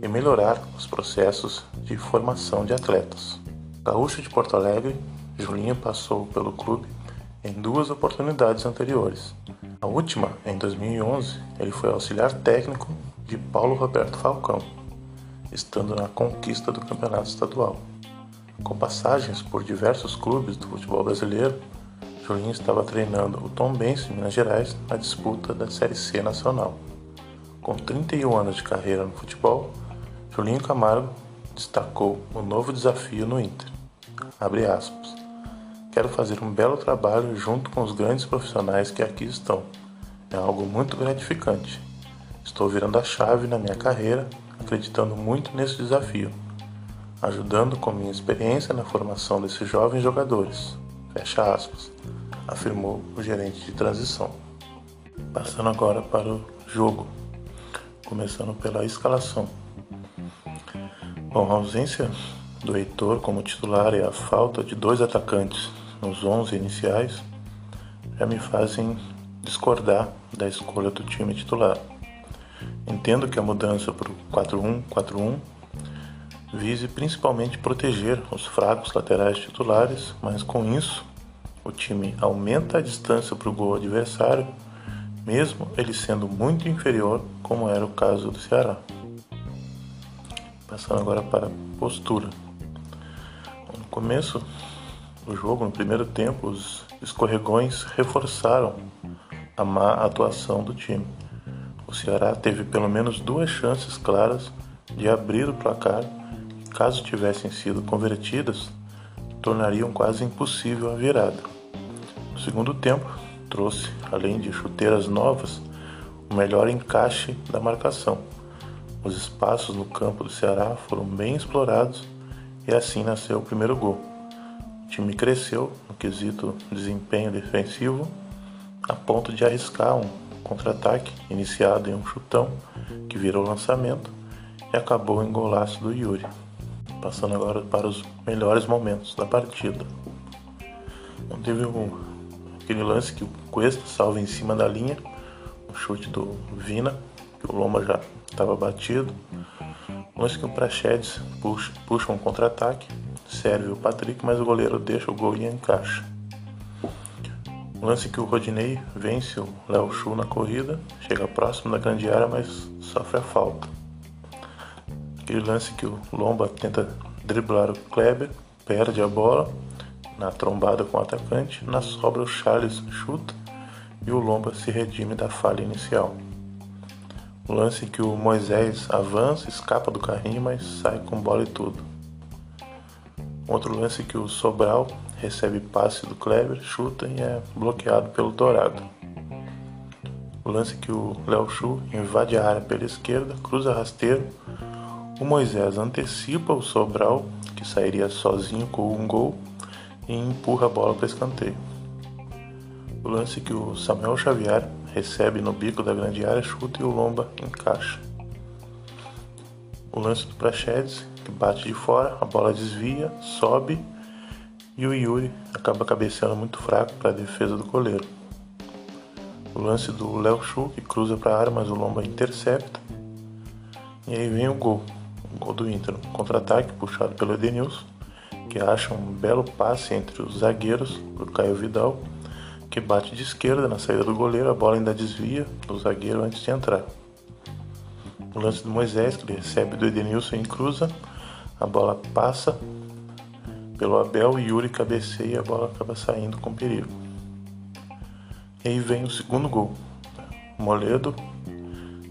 e 0.00 0.06
melhorar 0.06 0.62
os 0.76 0.86
processos 0.86 1.64
de 1.82 1.96
formação 1.96 2.64
de 2.64 2.72
atletas. 2.72 3.40
Gaúcho 3.82 4.22
de 4.22 4.30
Porto 4.30 4.54
Alegre, 4.54 4.94
Julinho 5.36 5.74
passou 5.74 6.26
pelo 6.26 6.52
clube 6.52 6.86
em 7.42 7.52
duas 7.52 7.90
oportunidades 7.90 8.64
anteriores. 8.64 9.34
A 9.80 9.88
última, 9.88 10.28
em 10.46 10.56
2011, 10.56 11.40
ele 11.58 11.72
foi 11.72 11.90
auxiliar 11.90 12.32
técnico 12.32 12.86
de 13.28 13.36
Paulo 13.36 13.74
Roberto 13.74 14.16
Falcão, 14.16 14.58
estando 15.52 15.94
na 15.94 16.08
conquista 16.08 16.72
do 16.72 16.80
campeonato 16.80 17.28
estadual. 17.28 17.76
Com 18.64 18.74
passagens 18.74 19.42
por 19.42 19.62
diversos 19.62 20.16
clubes 20.16 20.56
do 20.56 20.66
futebol 20.66 21.04
brasileiro, 21.04 21.60
Julinho 22.26 22.50
estava 22.50 22.82
treinando 22.82 23.44
o 23.44 23.50
Tom 23.50 23.74
Benz, 23.74 24.08
Minas 24.08 24.32
Gerais, 24.32 24.74
na 24.88 24.96
disputa 24.96 25.52
da 25.52 25.70
Série 25.70 25.94
C 25.94 26.22
nacional. 26.22 26.78
Com 27.60 27.74
31 27.74 28.34
anos 28.34 28.56
de 28.56 28.62
carreira 28.62 29.04
no 29.04 29.12
futebol, 29.12 29.72
Julinho 30.34 30.62
Camargo 30.62 31.10
destacou 31.54 32.22
o 32.34 32.40
novo 32.40 32.72
desafio 32.72 33.26
no 33.26 33.38
Inter. 33.38 33.68
Aspas. 34.40 35.14
Quero 35.92 36.08
fazer 36.08 36.42
um 36.42 36.50
belo 36.50 36.78
trabalho 36.78 37.36
junto 37.36 37.68
com 37.68 37.82
os 37.82 37.92
grandes 37.92 38.24
profissionais 38.24 38.90
que 38.90 39.02
aqui 39.02 39.24
estão. 39.24 39.64
É 40.30 40.36
algo 40.36 40.64
muito 40.64 40.96
gratificante. 40.96 41.87
Estou 42.48 42.66
virando 42.66 42.98
a 42.98 43.04
chave 43.04 43.46
na 43.46 43.58
minha 43.58 43.74
carreira, 43.74 44.26
acreditando 44.58 45.14
muito 45.14 45.54
nesse 45.54 45.76
desafio, 45.76 46.32
ajudando 47.20 47.76
com 47.76 47.92
minha 47.92 48.10
experiência 48.10 48.72
na 48.72 48.84
formação 48.84 49.38
desses 49.40 49.68
jovens 49.68 50.02
jogadores. 50.02 50.74
Fecha 51.12 51.42
aspas, 51.54 51.92
afirmou 52.48 53.02
o 53.14 53.22
gerente 53.22 53.60
de 53.66 53.72
transição. 53.72 54.30
Passando 55.32 55.68
agora 55.68 56.00
para 56.00 56.26
o 56.26 56.42
jogo, 56.66 57.06
começando 58.06 58.54
pela 58.54 58.82
escalação. 58.82 59.46
Bom, 61.30 61.52
a 61.52 61.54
ausência 61.54 62.10
do 62.64 62.78
Heitor 62.78 63.20
como 63.20 63.42
titular 63.42 63.92
e 63.92 64.02
a 64.02 64.10
falta 64.10 64.64
de 64.64 64.74
dois 64.74 65.02
atacantes 65.02 65.70
nos 66.00 66.24
11 66.24 66.56
iniciais 66.56 67.22
já 68.18 68.24
me 68.24 68.38
fazem 68.38 68.98
discordar 69.42 70.08
da 70.32 70.48
escolha 70.48 70.90
do 70.90 71.04
time 71.04 71.34
titular. 71.34 71.76
Entendo 72.88 73.28
que 73.28 73.38
a 73.38 73.42
mudança 73.42 73.92
para 73.92 74.10
o 74.10 74.14
4-1-4-1 74.32 75.36
vise 76.54 76.88
principalmente 76.88 77.58
proteger 77.58 78.22
os 78.32 78.46
fracos 78.46 78.94
laterais 78.94 79.36
titulares, 79.38 80.14
mas 80.22 80.42
com 80.42 80.64
isso 80.74 81.04
o 81.62 81.70
time 81.70 82.14
aumenta 82.18 82.78
a 82.78 82.80
distância 82.80 83.36
para 83.36 83.50
o 83.50 83.52
gol 83.52 83.74
adversário, 83.74 84.46
mesmo 85.26 85.70
ele 85.76 85.92
sendo 85.92 86.26
muito 86.26 86.66
inferior, 86.66 87.20
como 87.42 87.68
era 87.68 87.84
o 87.84 87.90
caso 87.90 88.30
do 88.30 88.38
Ceará. 88.38 88.78
Passando 90.66 91.00
agora 91.00 91.20
para 91.20 91.48
a 91.48 91.50
postura. 91.78 92.30
No 93.76 93.84
começo 93.90 94.42
do 95.26 95.36
jogo, 95.36 95.66
no 95.66 95.70
primeiro 95.70 96.06
tempo, 96.06 96.48
os 96.48 96.86
escorregões 97.02 97.82
reforçaram 97.82 98.76
a 99.54 99.62
má 99.62 99.92
atuação 99.92 100.62
do 100.62 100.72
time. 100.72 101.06
O 101.88 101.94
Ceará 101.94 102.34
teve 102.34 102.64
pelo 102.64 102.86
menos 102.86 103.18
duas 103.18 103.48
chances 103.48 103.96
claras 103.96 104.52
de 104.94 105.08
abrir 105.08 105.48
o 105.48 105.54
placar, 105.54 106.04
e 106.60 106.68
caso 106.68 107.02
tivessem 107.02 107.50
sido 107.50 107.80
convertidas, 107.80 108.68
tornariam 109.40 109.90
quase 109.90 110.22
impossível 110.22 110.92
a 110.92 110.96
virada. 110.96 111.42
O 112.36 112.38
segundo 112.38 112.74
tempo 112.74 113.08
trouxe, 113.48 113.88
além 114.12 114.38
de 114.38 114.52
chuteiras 114.52 115.08
novas, 115.08 115.62
o 116.30 116.34
melhor 116.34 116.68
encaixe 116.68 117.32
da 117.50 117.58
marcação. 117.58 118.18
Os 119.02 119.16
espaços 119.16 119.74
no 119.74 119.86
campo 119.86 120.22
do 120.22 120.30
Ceará 120.30 120.76
foram 120.76 121.04
bem 121.06 121.36
explorados 121.36 122.06
e 122.66 122.74
assim 122.74 123.02
nasceu 123.02 123.38
o 123.38 123.42
primeiro 123.42 123.74
gol. 123.74 123.98
O 124.84 124.88
time 124.90 125.14
cresceu 125.14 125.72
no 125.88 125.94
quesito 125.94 126.54
desempenho 126.70 127.30
defensivo 127.30 128.06
a 128.82 128.92
ponto 128.92 129.32
de 129.32 129.42
arriscar 129.42 129.96
um 129.96 130.27
contra-ataque 130.48 131.12
iniciado 131.30 131.90
em 131.90 131.94
um 131.94 132.04
chutão 132.04 132.50
que 133.08 133.18
virou 133.18 133.44
lançamento 133.44 134.10
e 134.72 134.76
acabou 134.76 135.22
em 135.22 135.30
golaço 135.30 135.80
do 135.80 135.92
Yuri. 135.92 136.26
Passando 137.02 137.34
agora 137.34 137.60
para 137.60 137.86
os 137.86 138.02
melhores 138.26 138.66
momentos 138.66 139.14
da 139.14 139.24
partida. 139.24 139.84
Teve 141.44 141.64
um 141.64 142.08
aquele 142.62 142.82
lance 142.82 143.14
que 143.14 143.24
o 143.24 143.28
Cuesta 143.50 143.86
salva 143.86 144.20
em 144.20 144.26
cima 144.26 144.54
da 144.54 144.68
linha, 144.68 144.98
o 145.70 145.74
chute 145.74 146.08
do 146.10 146.36
Vina, 146.52 146.98
que 147.40 147.50
o 147.50 147.56
Lomba 147.56 147.82
já 147.82 148.00
estava 148.30 148.54
batido. 148.54 149.14
O 150.14 150.22
lance 150.22 150.38
que 150.38 150.44
o 150.44 150.48
Prachedes 150.50 151.18
puxa, 151.40 151.72
puxa 151.86 152.12
um 152.12 152.18
contra-ataque, 152.18 152.86
serve 153.26 153.72
o 153.72 153.76
Patrick, 153.76 154.24
mas 154.24 154.38
o 154.38 154.44
goleiro 154.44 154.78
deixa 154.78 155.10
o 155.10 155.14
gol 155.14 155.34
e 155.36 155.46
encaixa. 155.46 156.04
Lance 157.80 158.08
que 158.08 158.20
o 158.20 158.24
Rodinei 158.24 158.80
vence 158.94 159.38
o 159.38 159.48
Léo 159.68 159.92
Chu 159.92 160.14
na 160.16 160.24
corrida, 160.24 160.80
chega 161.00 161.28
próximo 161.28 161.70
da 161.70 161.78
grande 161.78 162.10
área, 162.10 162.26
mas 162.26 162.68
sofre 162.80 163.18
a 163.18 163.22
falta. 163.22 163.68
Aquele 165.20 165.40
lance 165.40 165.72
que 165.74 165.86
o 165.86 166.00
Lomba 166.12 166.48
tenta 166.48 166.88
driblar 167.24 167.70
o 167.70 167.74
Kleber, 167.74 168.30
perde 168.66 169.00
a 169.00 169.06
bola 169.06 169.48
na 170.18 170.30
trombada 170.32 170.84
com 170.84 170.98
o 170.98 171.00
atacante, 171.00 171.64
na 171.64 171.80
sobra 171.80 172.22
o 172.22 172.26
Charles 172.26 172.82
chuta 172.90 173.32
e 174.04 174.10
o 174.10 174.18
Lomba 174.18 174.54
se 174.54 174.70
redime 174.72 175.14
da 175.14 175.28
falha 175.28 175.62
inicial. 175.62 176.16
O 177.46 177.52
lance 177.52 177.86
que 177.86 178.02
o 178.02 178.16
Moisés 178.16 178.90
avança, 178.90 179.48
escapa 179.48 179.90
do 179.90 180.00
carrinho, 180.00 180.42
mas 180.42 180.62
sai 180.82 180.98
com 180.98 181.20
bola 181.20 181.44
e 181.44 181.46
tudo. 181.46 181.82
Outro 183.46 183.78
lance 183.78 184.02
que 184.02 184.18
o 184.18 184.28
Sobral 184.28 184.88
recebe 185.18 185.60
passe 185.60 186.06
do 186.06 186.14
Kleber, 186.14 186.62
chuta 186.62 187.06
e 187.06 187.20
é 187.20 187.42
bloqueado 187.54 188.10
pelo 188.10 188.30
Dourado. 188.30 188.82
O 190.44 190.50
lance 190.50 190.76
que 190.76 190.90
o 190.90 191.16
Léo 191.26 191.48
Chu 191.48 191.82
invade 191.92 192.36
a 192.36 192.48
área 192.48 192.60
pela 192.60 192.84
esquerda, 192.84 193.34
cruza 193.42 193.74
rasteiro, 193.74 194.26
o 195.20 195.24
Moisés 195.24 195.76
antecipa 195.76 196.52
o 196.52 196.62
Sobral, 196.62 197.26
que 197.56 197.66
sairia 197.66 198.08
sozinho 198.08 198.66
com 198.68 198.94
um 198.94 199.06
gol, 199.06 199.36
e 200.08 200.14
empurra 200.14 200.66
a 200.66 200.70
bola 200.70 200.94
para 200.94 201.06
escanteio. 201.06 201.56
O 203.04 203.08
lance 203.08 203.40
que 203.40 203.52
o 203.52 203.76
Samuel 203.76 204.16
Xavier 204.16 204.66
recebe 204.94 205.40
no 205.40 205.52
bico 205.52 205.82
da 205.82 205.92
grande 205.92 206.24
área, 206.24 206.42
chuta 206.42 206.80
e 206.80 206.84
o 206.84 206.90
Lomba 206.90 207.28
encaixa. 207.42 208.00
O 209.92 210.00
lance 210.00 210.26
do 210.26 210.34
Prachedes, 210.34 211.04
que 211.24 211.30
bate 211.30 211.64
de 211.64 211.74
fora, 211.74 212.16
a 212.20 212.24
bola 212.24 212.52
desvia, 212.52 213.12
sobe 213.20 213.78
e 214.78 214.86
o 214.86 214.94
Yuri 214.94 215.30
acaba 215.52 215.84
cabeceando 215.84 216.34
muito 216.34 216.58
fraco 216.62 216.94
para 216.94 217.10
a 217.10 217.12
defesa 217.12 217.54
do 217.54 217.64
goleiro. 217.64 218.06
O 219.54 219.60
lance 219.60 219.92
do 219.92 220.16
Léo 220.18 220.42
Chu, 220.42 220.70
que 220.70 220.80
cruza 220.80 221.16
para 221.16 221.34
a 221.34 221.38
área, 221.38 221.50
mas 221.50 221.68
o 221.68 221.74
Lomba 221.74 222.02
intercepta. 222.02 222.80
E 224.06 224.14
aí 224.14 224.28
vem 224.30 224.48
o 224.48 224.54
gol, 224.54 224.82
o 225.34 225.38
gol 225.38 225.52
do 225.52 225.68
Inter, 225.68 225.94
um 225.94 226.12
contra-ataque 226.12 226.72
puxado 226.72 227.14
pelo 227.14 227.34
Edenilson 227.34 227.98
que 228.48 228.58
acha 228.58 228.94
um 228.94 229.12
belo 229.12 229.44
passe 229.44 229.94
entre 229.94 230.22
os 230.22 230.38
zagueiros 230.38 230.98
para 231.14 231.24
o 231.24 231.30
Caio 231.30 231.54
Vidal, 231.54 232.00
que 232.70 232.80
bate 232.80 233.14
de 233.14 233.22
esquerda 233.22 233.68
na 233.68 233.78
saída 233.78 234.04
do 234.04 234.14
goleiro, 234.14 234.50
a 234.50 234.54
bola 234.54 234.76
ainda 234.76 234.94
desvia 234.94 235.46
do 235.66 235.78
zagueiro 235.78 236.22
antes 236.22 236.40
de 236.40 236.50
entrar. 236.50 236.84
O 238.34 238.40
lance 238.40 238.62
do 238.62 238.70
Moisés, 238.70 239.16
que 239.16 239.24
ele 239.24 239.40
recebe 239.40 239.76
do 239.76 239.86
Edenilson 239.86 240.36
em 240.36 240.42
cruza, 240.42 240.90
a 241.60 241.66
bola 241.66 242.00
passa 242.14 242.58
pelo 243.78 243.98
Abel 243.98 244.38
e 244.38 244.48
Yuri 244.48 244.68
cabeceia 244.68 245.36
e 245.36 245.38
a 245.38 245.42
bola 245.42 245.70
acaba 245.72 245.94
saindo 245.94 246.36
com 246.38 246.52
perigo. 246.52 246.88
E 248.64 248.68
aí 248.68 248.80
vem 248.80 249.04
o 249.04 249.10
segundo 249.10 249.48
gol. 249.48 249.72
O 250.58 250.62
Moledo 250.62 251.14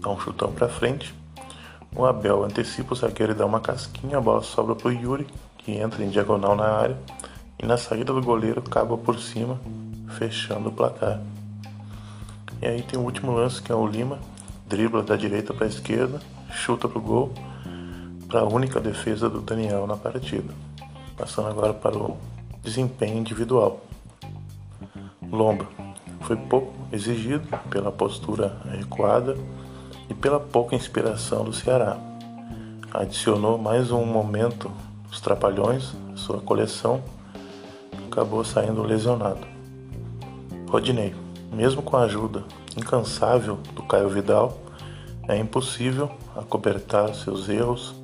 dá 0.00 0.08
um 0.08 0.18
chutão 0.18 0.50
para 0.50 0.68
frente. 0.68 1.14
O 1.94 2.06
Abel 2.06 2.42
antecipa 2.42 2.94
o 2.94 2.96
zagueiro 2.96 3.32
e 3.32 3.34
dá 3.34 3.44
uma 3.44 3.60
casquinha, 3.60 4.16
a 4.16 4.20
bola 4.20 4.42
sobra 4.42 4.74
para 4.74 4.88
o 4.88 4.92
Yuri, 4.92 5.26
que 5.58 5.72
entra 5.72 6.02
em 6.02 6.08
diagonal 6.08 6.56
na 6.56 6.64
área 6.64 6.98
e 7.58 7.66
na 7.66 7.76
saída 7.76 8.12
do 8.12 8.22
goleiro 8.22 8.62
acaba 8.66 8.96
por 8.96 9.18
cima, 9.18 9.60
fechando 10.16 10.70
o 10.70 10.72
placar. 10.72 11.20
E 12.62 12.66
aí 12.66 12.82
tem 12.82 12.98
o 12.98 13.02
último 13.02 13.32
lance 13.32 13.60
que 13.60 13.70
é 13.70 13.74
o 13.74 13.86
Lima, 13.86 14.18
dribla 14.66 15.02
da 15.02 15.16
direita 15.16 15.52
para 15.52 15.66
a 15.66 15.68
esquerda, 15.68 16.20
chuta 16.50 16.88
para 16.88 16.98
o 16.98 17.02
gol, 17.02 17.32
para 18.26 18.40
a 18.40 18.44
única 18.44 18.80
defesa 18.80 19.28
do 19.28 19.40
Daniel 19.40 19.86
na 19.86 19.96
partida. 19.96 20.67
Passando 21.18 21.48
agora 21.48 21.74
para 21.74 21.98
o 21.98 22.16
desempenho 22.62 23.18
individual. 23.18 23.80
Lomba 25.30 25.66
foi 26.28 26.36
pouco 26.36 26.74
exigido 26.92 27.48
pela 27.70 27.90
postura 27.90 28.56
recuada 28.70 29.34
e 30.10 30.14
pela 30.14 30.38
pouca 30.38 30.76
inspiração 30.76 31.42
do 31.42 31.52
Ceará. 31.52 31.96
Adicionou 32.92 33.56
mais 33.58 33.90
um 33.90 34.04
momento 34.04 34.70
os 35.10 35.20
Trapalhões, 35.20 35.92
sua 36.14 36.38
coleção, 36.38 37.02
acabou 38.06 38.44
saindo 38.44 38.82
lesionado. 38.82 39.46
Rodinei, 40.68 41.14
mesmo 41.50 41.80
com 41.80 41.96
a 41.96 42.02
ajuda 42.02 42.44
incansável 42.76 43.56
do 43.74 43.82
Caio 43.82 44.10
Vidal, 44.10 44.58
é 45.26 45.36
impossível 45.38 46.10
acobertar 46.36 47.14
seus 47.14 47.48
erros 47.48 47.94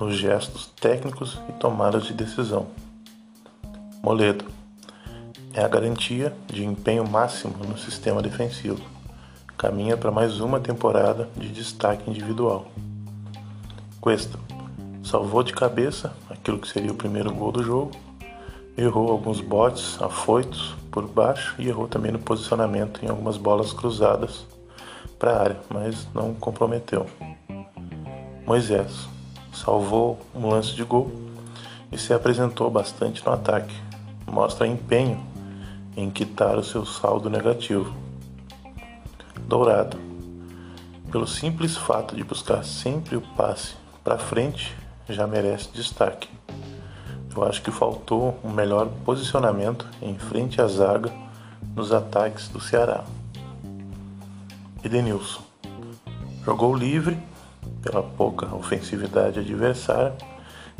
nos 0.00 0.16
gestos 0.16 0.66
técnicos 0.80 1.38
e 1.48 1.52
tomadas 1.52 2.04
de 2.04 2.14
decisão. 2.14 2.66
Moledo 4.02 4.46
é 5.52 5.62
a 5.62 5.68
garantia 5.68 6.34
de 6.46 6.64
empenho 6.64 7.06
máximo 7.06 7.62
no 7.64 7.76
sistema 7.76 8.22
defensivo. 8.22 8.80
Caminha 9.58 9.96
para 9.98 10.10
mais 10.10 10.40
uma 10.40 10.58
temporada 10.58 11.28
de 11.36 11.50
destaque 11.50 12.10
individual. 12.10 12.66
Cuesta 14.00 14.38
salvou 15.02 15.42
de 15.42 15.52
cabeça 15.52 16.14
aquilo 16.30 16.58
que 16.58 16.68
seria 16.68 16.92
o 16.92 16.94
primeiro 16.94 17.32
gol 17.34 17.52
do 17.52 17.62
jogo, 17.62 17.90
errou 18.76 19.10
alguns 19.10 19.40
botes 19.40 20.00
afoitos 20.00 20.74
por 20.90 21.06
baixo 21.06 21.54
e 21.58 21.68
errou 21.68 21.86
também 21.86 22.10
no 22.10 22.18
posicionamento 22.18 23.04
em 23.04 23.08
algumas 23.08 23.36
bolas 23.36 23.72
cruzadas 23.72 24.46
para 25.18 25.32
a 25.32 25.42
área, 25.42 25.60
mas 25.68 26.08
não 26.14 26.32
comprometeu. 26.34 27.06
Moisés 28.46 29.08
salvou 29.64 30.18
um 30.34 30.48
lance 30.48 30.74
de 30.74 30.82
gol 30.82 31.10
e 31.92 31.98
se 31.98 32.12
apresentou 32.14 32.70
bastante 32.70 33.24
no 33.24 33.32
ataque. 33.32 33.74
Mostra 34.26 34.66
empenho 34.66 35.22
em 35.96 36.10
quitar 36.10 36.56
o 36.56 36.64
seu 36.64 36.86
saldo 36.86 37.28
negativo. 37.28 37.94
Dourado, 39.46 39.98
pelo 41.10 41.26
simples 41.26 41.76
fato 41.76 42.14
de 42.16 42.24
buscar 42.24 42.64
sempre 42.64 43.16
o 43.16 43.20
passe 43.20 43.74
para 44.02 44.18
frente 44.18 44.74
já 45.08 45.26
merece 45.26 45.68
destaque. 45.74 46.28
Eu 47.34 47.44
acho 47.44 47.62
que 47.62 47.70
faltou 47.70 48.38
um 48.42 48.50
melhor 48.50 48.88
posicionamento 49.04 49.86
em 50.00 50.18
frente 50.18 50.60
à 50.60 50.66
zaga 50.66 51.12
nos 51.74 51.92
ataques 51.92 52.48
do 52.48 52.60
Ceará. 52.60 53.04
Edenilson 54.82 55.42
jogou 56.44 56.74
livre 56.74 57.18
pela 57.82 58.02
pouca 58.02 58.54
ofensividade 58.54 59.38
adversária 59.38 60.14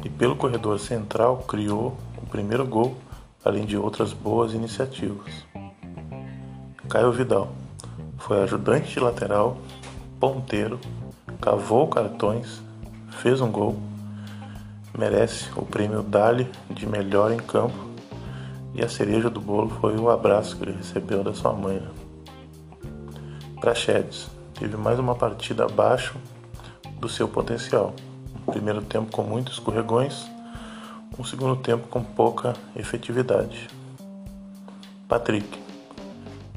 e 0.04 0.08
pelo 0.08 0.36
corredor 0.36 0.78
central 0.78 1.38
criou 1.48 1.96
o 2.16 2.26
primeiro 2.26 2.66
gol, 2.66 2.96
além 3.44 3.64
de 3.64 3.76
outras 3.76 4.12
boas 4.12 4.52
iniciativas. 4.52 5.46
Caio 6.88 7.12
Vidal 7.12 7.52
foi 8.18 8.42
ajudante 8.42 8.92
de 8.92 9.00
lateral, 9.00 9.56
ponteiro, 10.18 10.78
cavou 11.40 11.88
cartões, 11.88 12.62
fez 13.10 13.40
um 13.40 13.50
gol 13.50 13.76
merece 14.96 15.48
o 15.56 15.62
prêmio 15.62 16.02
Dali 16.02 16.46
de 16.68 16.86
melhor 16.86 17.32
em 17.32 17.38
campo 17.38 17.88
E 18.74 18.84
a 18.84 18.88
cereja 18.88 19.30
do 19.30 19.40
bolo 19.40 19.70
foi 19.80 19.96
o 19.96 20.10
abraço 20.10 20.56
que 20.56 20.64
ele 20.64 20.76
recebeu 20.76 21.24
da 21.24 21.32
sua 21.32 21.52
mãe. 21.52 21.80
Né? 21.80 21.88
Praxedes 23.60 24.28
teve 24.58 24.76
mais 24.76 24.98
uma 24.98 25.14
partida 25.14 25.64
abaixo 25.64 26.16
do 27.00 27.08
seu 27.08 27.26
potencial. 27.26 27.94
Um 28.46 28.52
primeiro 28.52 28.82
tempo 28.82 29.10
com 29.10 29.22
muitos 29.22 29.54
escorregões, 29.54 30.26
um 31.18 31.24
segundo 31.24 31.56
tempo 31.56 31.88
com 31.88 32.02
pouca 32.02 32.54
efetividade. 32.76 33.68
Patrick, 35.08 35.58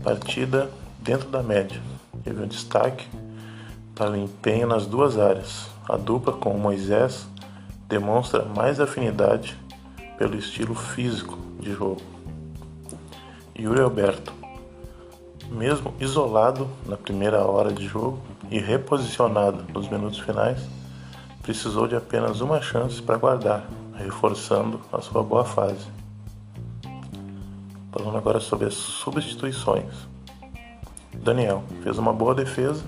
partida 0.04 0.70
dentro 1.00 1.30
da 1.30 1.42
média, 1.42 1.82
teve 2.24 2.44
um 2.44 2.48
destaque 2.48 3.08
para 3.96 4.12
o 4.12 4.16
empenho 4.16 4.68
nas 4.68 4.86
duas 4.86 5.18
áreas. 5.18 5.68
A 5.88 5.98
dupla 5.98 6.34
com 6.34 6.52
o 6.52 6.60
Moisés 6.60 7.28
demonstra 7.88 8.44
mais 8.44 8.80
afinidade 8.80 9.58
pelo 10.18 10.36
estilo 10.38 10.76
físico 10.76 11.38
de 11.60 11.74
jogo. 11.74 12.02
Yuri 13.58 13.82
Alberto, 13.82 14.34
mesmo 15.50 15.94
isolado 16.00 16.70
na 16.86 16.98
primeira 16.98 17.46
hora 17.46 17.72
de 17.72 17.86
jogo 17.88 18.22
e 18.50 18.60
reposicionado 18.60 19.66
nos 19.74 19.90
minutos 19.90 20.20
finais, 20.20 20.60
precisou 21.42 21.88
de 21.88 21.96
apenas 21.96 22.42
uma 22.42 22.62
chance 22.62 23.02
para 23.02 23.18
guardar, 23.18 23.68
reforçando 23.96 24.80
a 24.92 25.02
sua 25.02 25.24
boa 25.24 25.44
fase. 25.44 25.86
Falando 27.92 28.18
agora 28.18 28.40
sobre 28.40 28.68
as 28.68 28.74
substituições. 28.74 29.94
Daniel 31.14 31.64
fez 31.84 31.98
uma 31.98 32.12
boa 32.12 32.34
defesa. 32.34 32.84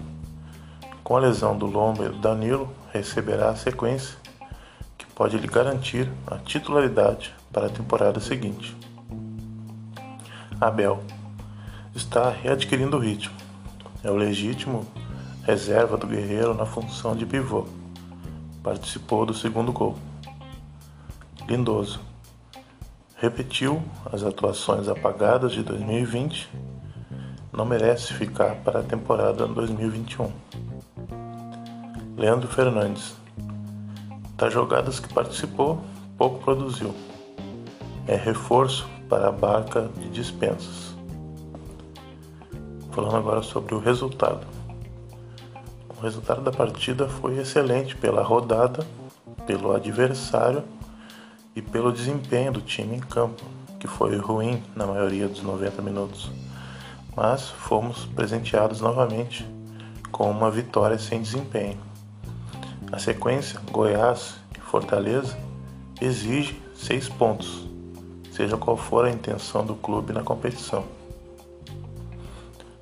Com 1.04 1.16
a 1.16 1.20
lesão 1.20 1.56
do 1.56 1.68
lombo, 1.68 2.10
Danilo 2.10 2.70
receberá 2.92 3.50
a 3.50 3.56
sequência 3.56 4.18
que 4.98 5.06
pode 5.06 5.38
lhe 5.38 5.48
garantir 5.48 6.12
a 6.26 6.38
titularidade 6.38 7.36
para 7.52 7.68
a 7.68 7.70
temporada 7.70 8.20
seguinte. 8.20 8.76
Abel 10.60 11.04
está 11.96 12.30
readquirindo 12.30 12.98
o 12.98 13.00
ritmo. 13.00 13.34
É 14.04 14.12
o 14.12 14.16
legítimo 14.16 14.86
reserva 15.44 15.98
do 15.98 16.06
Guerreiro 16.06 16.54
na 16.54 16.66
função 16.66 17.16
de 17.16 17.26
pivô. 17.26 17.66
Participou 18.62 19.26
do 19.26 19.34
segundo 19.34 19.72
gol. 19.72 19.96
Lindoso 21.48 22.02
repetiu 23.18 23.82
as 24.12 24.24
atuações 24.24 24.88
apagadas 24.88 25.54
de 25.54 25.64
2020. 25.64 26.50
Não 27.52 27.66
merece 27.66 28.14
ficar 28.14 28.56
para 28.56 28.82
a 28.82 28.84
temporada 28.84 29.48
2021. 29.48 30.32
Leandro 32.18 32.48
Fernandes. 32.48 33.16
Das 34.38 34.54
jogadas 34.54 35.00
que 35.00 35.12
participou, 35.14 35.82
pouco 36.18 36.44
produziu. 36.44 36.94
É 38.06 38.16
reforço 38.16 38.88
para 39.10 39.30
a 39.30 39.32
barca 39.32 39.90
de 39.98 40.10
dispensas. 40.10 40.85
Falando 42.96 43.18
agora 43.18 43.42
sobre 43.42 43.76
o 43.76 43.80
resultado. 43.80 44.48
O 45.90 46.02
resultado 46.02 46.40
da 46.40 46.50
partida 46.50 47.10
foi 47.10 47.38
excelente 47.38 47.94
pela 47.94 48.24
rodada, 48.24 48.88
pelo 49.46 49.76
adversário 49.76 50.64
e 51.54 51.62
pelo 51.62 51.92
desempenho 51.92 52.54
do 52.54 52.62
time 52.62 52.96
em 52.96 53.02
campo, 53.02 53.44
que 53.82 53.86
foi 53.86 54.16
ruim 54.16 54.64
na 54.74 54.88
maioria 54.88 55.28
dos 55.28 55.44
90 55.44 55.82
minutos. 55.82 56.32
Mas 57.14 57.50
fomos 57.50 58.06
presenteados 58.06 58.80
novamente 58.80 59.46
com 60.10 60.32
uma 60.32 60.50
vitória 60.50 60.98
sem 60.98 61.22
desempenho. 61.22 61.78
A 62.94 62.98
sequência, 62.98 63.60
Goiás 63.74 64.38
e 64.58 64.62
Fortaleza, 64.62 65.38
exige 66.00 66.62
seis 66.74 67.10
pontos, 67.10 67.68
seja 68.32 68.56
qual 68.56 68.78
for 68.78 69.04
a 69.04 69.12
intenção 69.12 69.66
do 69.66 69.76
clube 69.76 70.14
na 70.14 70.24
competição. 70.24 70.86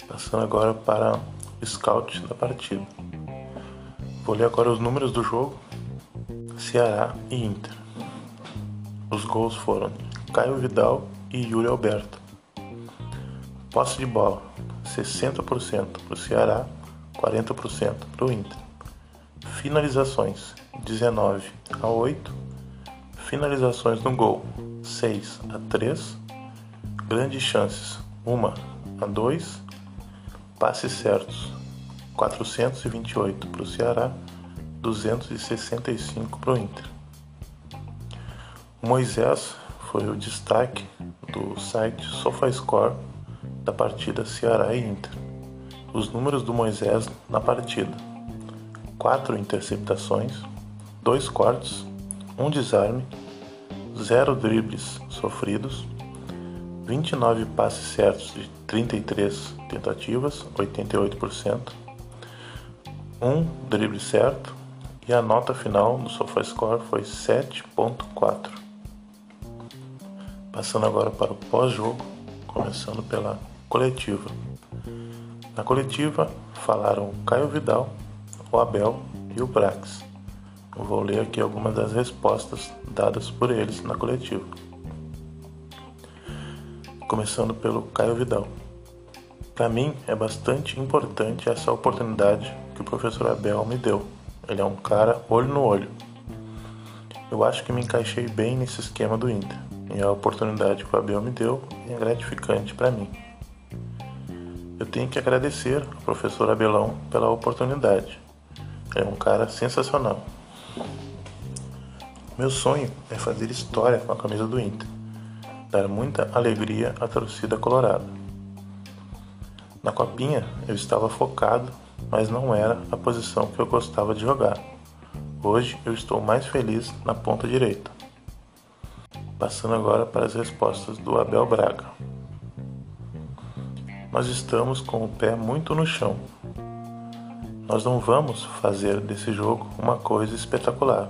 Passando 0.08 0.44
agora 0.44 0.74
para 0.74 1.20
o 1.62 1.66
scout 1.66 2.20
da 2.28 2.36
partida. 2.36 2.86
Vou 4.26 4.36
ler 4.36 4.46
agora 4.46 4.72
os 4.72 4.80
números 4.80 5.12
do 5.12 5.24
jogo. 5.24 5.58
Ceará 6.58 7.16
e 7.30 7.44
Inter. 7.44 7.74
Os 9.10 9.26
gols 9.26 9.56
foram 9.56 9.92
Caio 10.34 10.56
Vidal 10.58 11.08
e 11.32 11.42
Yuri 11.42 11.68
Alberto. 11.68 12.20
Posse 13.72 13.98
de 13.98 14.06
bola: 14.06 14.42
60% 14.86 15.88
para 16.06 16.14
o 16.14 16.18
Ceará, 16.18 16.66
40% 17.16 17.96
para 18.16 18.26
o 18.26 18.32
Inter. 18.32 18.58
Finalizações: 19.62 20.54
19 20.86 21.50
a 21.82 21.88
8. 21.88 22.34
Finalizações 23.18 24.02
no 24.04 24.16
gol: 24.16 24.46
6 24.84 25.42
a 25.50 25.60
3. 25.70 26.18
Grandes 27.08 27.42
chances: 27.42 28.00
1 28.26 28.46
a 29.02 29.06
2 29.08 29.63
Passes 30.64 30.94
certos: 30.94 31.52
428 32.16 33.48
para 33.48 33.64
o 33.64 33.66
Ceará, 33.66 34.14
265 34.80 36.40
para 36.40 36.54
o 36.54 36.58
Inter. 36.58 36.86
Moisés 38.82 39.56
foi 39.92 40.10
o 40.10 40.16
destaque 40.16 40.88
do 41.34 41.60
site 41.60 42.06
SofaScore 42.06 42.96
da 43.66 43.74
partida 43.74 44.26
Ceará 44.26 44.74
e 44.74 44.88
Inter. 44.88 45.12
Os 45.94 46.10
números 46.10 46.44
do 46.44 46.54
Moisés 46.54 47.10
na 47.30 47.42
partida: 47.42 47.92
4 48.98 49.38
interceptações, 49.38 50.42
2 51.02 51.28
cortes, 51.28 51.86
1 52.38 52.50
desarme, 52.50 53.06
0 53.98 54.34
dribles 54.38 55.02
sofridos, 55.10 55.86
29 56.86 57.46
passes 57.46 57.94
certos 57.94 58.34
de 58.34 58.50
33 58.68 59.56
tentativas, 59.70 60.46
88%, 60.54 61.72
um 63.22 63.46
drible 63.70 64.00
certo 64.02 64.54
e 65.08 65.14
a 65.14 65.22
nota 65.22 65.54
final 65.54 65.98
do 65.98 66.10
SofaScore 66.10 66.82
foi 66.90 67.02
7.4. 67.04 68.50
Passando 70.52 70.86
agora 70.86 71.10
para 71.10 71.32
o 71.32 71.36
pós-jogo, 71.36 72.04
começando 72.46 73.02
pela 73.02 73.40
coletiva. 73.70 74.30
Na 75.56 75.64
coletiva 75.64 76.30
falaram 76.54 77.14
Caio 77.26 77.48
Vidal, 77.48 77.94
o 78.52 78.60
Abel 78.60 79.02
e 79.36 79.42
o 79.42 79.48
Brax. 79.48 80.04
Eu 80.78 80.84
vou 80.84 81.02
ler 81.02 81.22
aqui 81.22 81.40
algumas 81.40 81.74
das 81.76 81.94
respostas 81.94 82.72
dadas 82.90 83.32
por 83.32 83.52
eles 83.52 83.82
na 83.84 83.96
coletiva 83.96 84.63
começando 87.14 87.54
pelo 87.54 87.84
Caio 87.84 88.16
Vidal. 88.16 88.48
Para 89.54 89.70
mim 89.70 89.94
é 90.08 90.16
bastante 90.16 90.80
importante 90.80 91.48
essa 91.48 91.72
oportunidade 91.72 92.52
que 92.74 92.82
o 92.82 92.84
professor 92.84 93.28
Abel 93.28 93.64
me 93.68 93.78
deu. 93.78 94.04
Ele 94.50 94.60
é 94.60 94.66
um 94.66 94.76
cara 94.76 95.24
olho 95.30 95.48
no 95.48 95.62
olho. 95.62 95.92
Eu 97.30 97.44
acho 97.44 97.64
que 97.64 97.72
me 97.72 97.84
encaixei 97.84 98.28
bem 98.28 98.58
nesse 98.58 98.82
esquema 98.82 99.16
do 99.16 99.30
Inter 99.30 99.56
e 99.96 100.02
a 100.02 100.10
oportunidade 100.10 100.84
que 100.84 100.96
o 100.96 100.98
Abel 100.98 101.22
me 101.22 101.30
deu 101.30 101.62
é 101.88 101.96
gratificante 101.96 102.74
para 102.74 102.90
mim. 102.90 103.08
Eu 104.80 104.88
tenho 104.88 105.08
que 105.08 105.20
agradecer 105.20 105.84
ao 105.84 106.02
professor 106.02 106.50
Abelão 106.50 106.98
pela 107.12 107.30
oportunidade. 107.30 108.20
É 108.96 109.04
um 109.04 109.16
cara 109.16 109.48
sensacional. 109.48 110.20
Meu 112.36 112.50
sonho 112.50 112.90
é 113.12 113.16
fazer 113.16 113.52
história 113.52 114.00
com 114.00 114.12
a 114.12 114.16
camisa 114.16 114.48
do 114.48 114.60
Inter 114.60 114.88
dar 115.74 115.88
muita 115.88 116.30
alegria 116.36 116.94
à 117.00 117.08
torcida 117.08 117.58
colorada. 117.58 118.06
Na 119.82 119.92
copinha 119.92 120.46
eu 120.68 120.76
estava 120.76 121.10
focado, 121.10 121.72
mas 122.12 122.30
não 122.30 122.54
era 122.54 122.80
a 122.92 122.96
posição 122.96 123.48
que 123.48 123.60
eu 123.60 123.66
gostava 123.66 124.14
de 124.14 124.22
jogar. 124.22 124.60
Hoje 125.42 125.76
eu 125.84 125.92
estou 125.92 126.22
mais 126.22 126.46
feliz 126.46 126.94
na 127.04 127.16
ponta 127.16 127.48
direita. 127.48 127.90
Passando 129.40 129.74
agora 129.74 130.06
para 130.06 130.28
as 130.28 130.36
respostas 130.36 131.00
do 131.00 131.20
Abel 131.20 131.48
Braga. 131.48 131.86
Nós 134.12 134.28
estamos 134.28 134.80
com 134.80 135.04
o 135.04 135.10
pé 135.10 135.36
muito 135.36 135.74
no 135.74 135.88
chão. 135.88 136.18
Nós 137.68 137.84
não 137.84 138.00
vamos 138.00 138.44
fazer 138.62 139.02
desse 139.02 139.34
jogo 139.34 139.68
uma 139.80 139.98
coisa 139.98 140.36
espetacular 140.36 141.10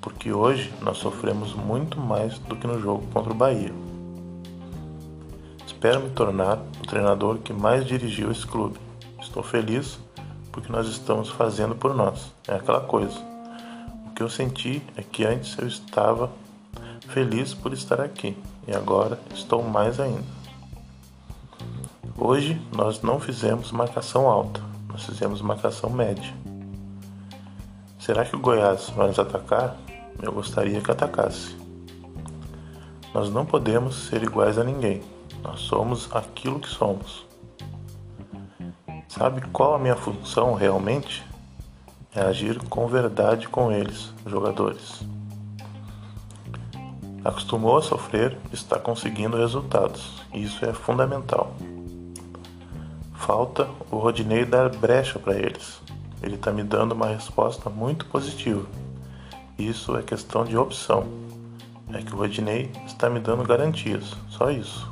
porque 0.00 0.32
hoje 0.32 0.72
nós 0.80 0.98
sofremos 0.98 1.54
muito 1.54 1.98
mais 2.00 2.38
do 2.38 2.56
que 2.56 2.66
no 2.66 2.80
jogo 2.80 3.06
contra 3.12 3.32
o 3.32 3.36
Bahia. 3.36 3.72
Espero 5.66 6.00
me 6.00 6.10
tornar 6.10 6.58
o 6.58 6.86
treinador 6.86 7.38
que 7.38 7.52
mais 7.52 7.86
dirigiu 7.86 8.30
esse 8.30 8.46
clube. 8.46 8.78
Estou 9.20 9.42
feliz 9.42 9.98
porque 10.52 10.70
nós 10.70 10.86
estamos 10.88 11.28
fazendo 11.28 11.74
por 11.74 11.94
nós. 11.94 12.32
É 12.46 12.54
aquela 12.54 12.80
coisa. 12.80 13.18
O 14.06 14.10
que 14.14 14.22
eu 14.22 14.28
senti 14.28 14.82
é 14.96 15.02
que 15.02 15.24
antes 15.24 15.56
eu 15.58 15.66
estava 15.66 16.30
feliz 17.08 17.54
por 17.54 17.72
estar 17.72 18.00
aqui 18.00 18.36
e 18.66 18.74
agora 18.74 19.18
estou 19.34 19.62
mais 19.62 19.98
ainda. 19.98 20.40
Hoje 22.16 22.60
nós 22.76 23.00
não 23.00 23.18
fizemos 23.18 23.72
marcação 23.72 24.28
alta, 24.28 24.60
nós 24.88 25.04
fizemos 25.04 25.40
marcação 25.40 25.88
média. 25.88 26.34
Será 27.98 28.24
que 28.24 28.36
o 28.36 28.38
Goiás 28.38 28.90
vai 28.90 29.08
nos 29.08 29.18
atacar? 29.18 29.76
Eu 30.22 30.32
gostaria 30.32 30.80
que 30.80 30.90
atacasse. 30.90 31.56
Nós 33.12 33.30
não 33.30 33.44
podemos 33.44 34.06
ser 34.06 34.22
iguais 34.22 34.58
a 34.58 34.64
ninguém. 34.64 35.02
Nós 35.42 35.60
somos 35.60 36.08
aquilo 36.14 36.60
que 36.60 36.68
somos. 36.68 37.26
Sabe 39.08 39.40
qual 39.48 39.74
a 39.74 39.78
minha 39.78 39.96
função 39.96 40.54
realmente? 40.54 41.24
É 42.14 42.22
agir 42.22 42.58
com 42.68 42.86
verdade 42.86 43.48
com 43.48 43.70
eles, 43.70 44.12
jogadores. 44.26 45.00
Acostumou 47.24 47.76
a 47.76 47.82
sofrer, 47.82 48.36
está 48.52 48.78
conseguindo 48.78 49.36
resultados. 49.36 50.22
Isso 50.32 50.64
é 50.64 50.72
fundamental. 50.72 51.52
Falta 53.14 53.68
o 53.90 53.98
Rodinei 53.98 54.44
dar 54.44 54.70
brecha 54.70 55.18
para 55.18 55.34
eles. 55.34 55.80
Ele 56.22 56.36
está 56.36 56.50
me 56.50 56.62
dando 56.62 56.92
uma 56.92 57.06
resposta 57.06 57.68
muito 57.68 58.06
positiva. 58.06 58.66
Isso 59.60 59.96
é 59.96 60.02
questão 60.02 60.44
de 60.44 60.56
opção. 60.56 61.06
É 61.92 62.02
que 62.02 62.14
o 62.14 62.16
Rodinei 62.16 62.70
está 62.86 63.10
me 63.10 63.20
dando 63.20 63.44
garantias, 63.44 64.16
só 64.28 64.50
isso. 64.50 64.90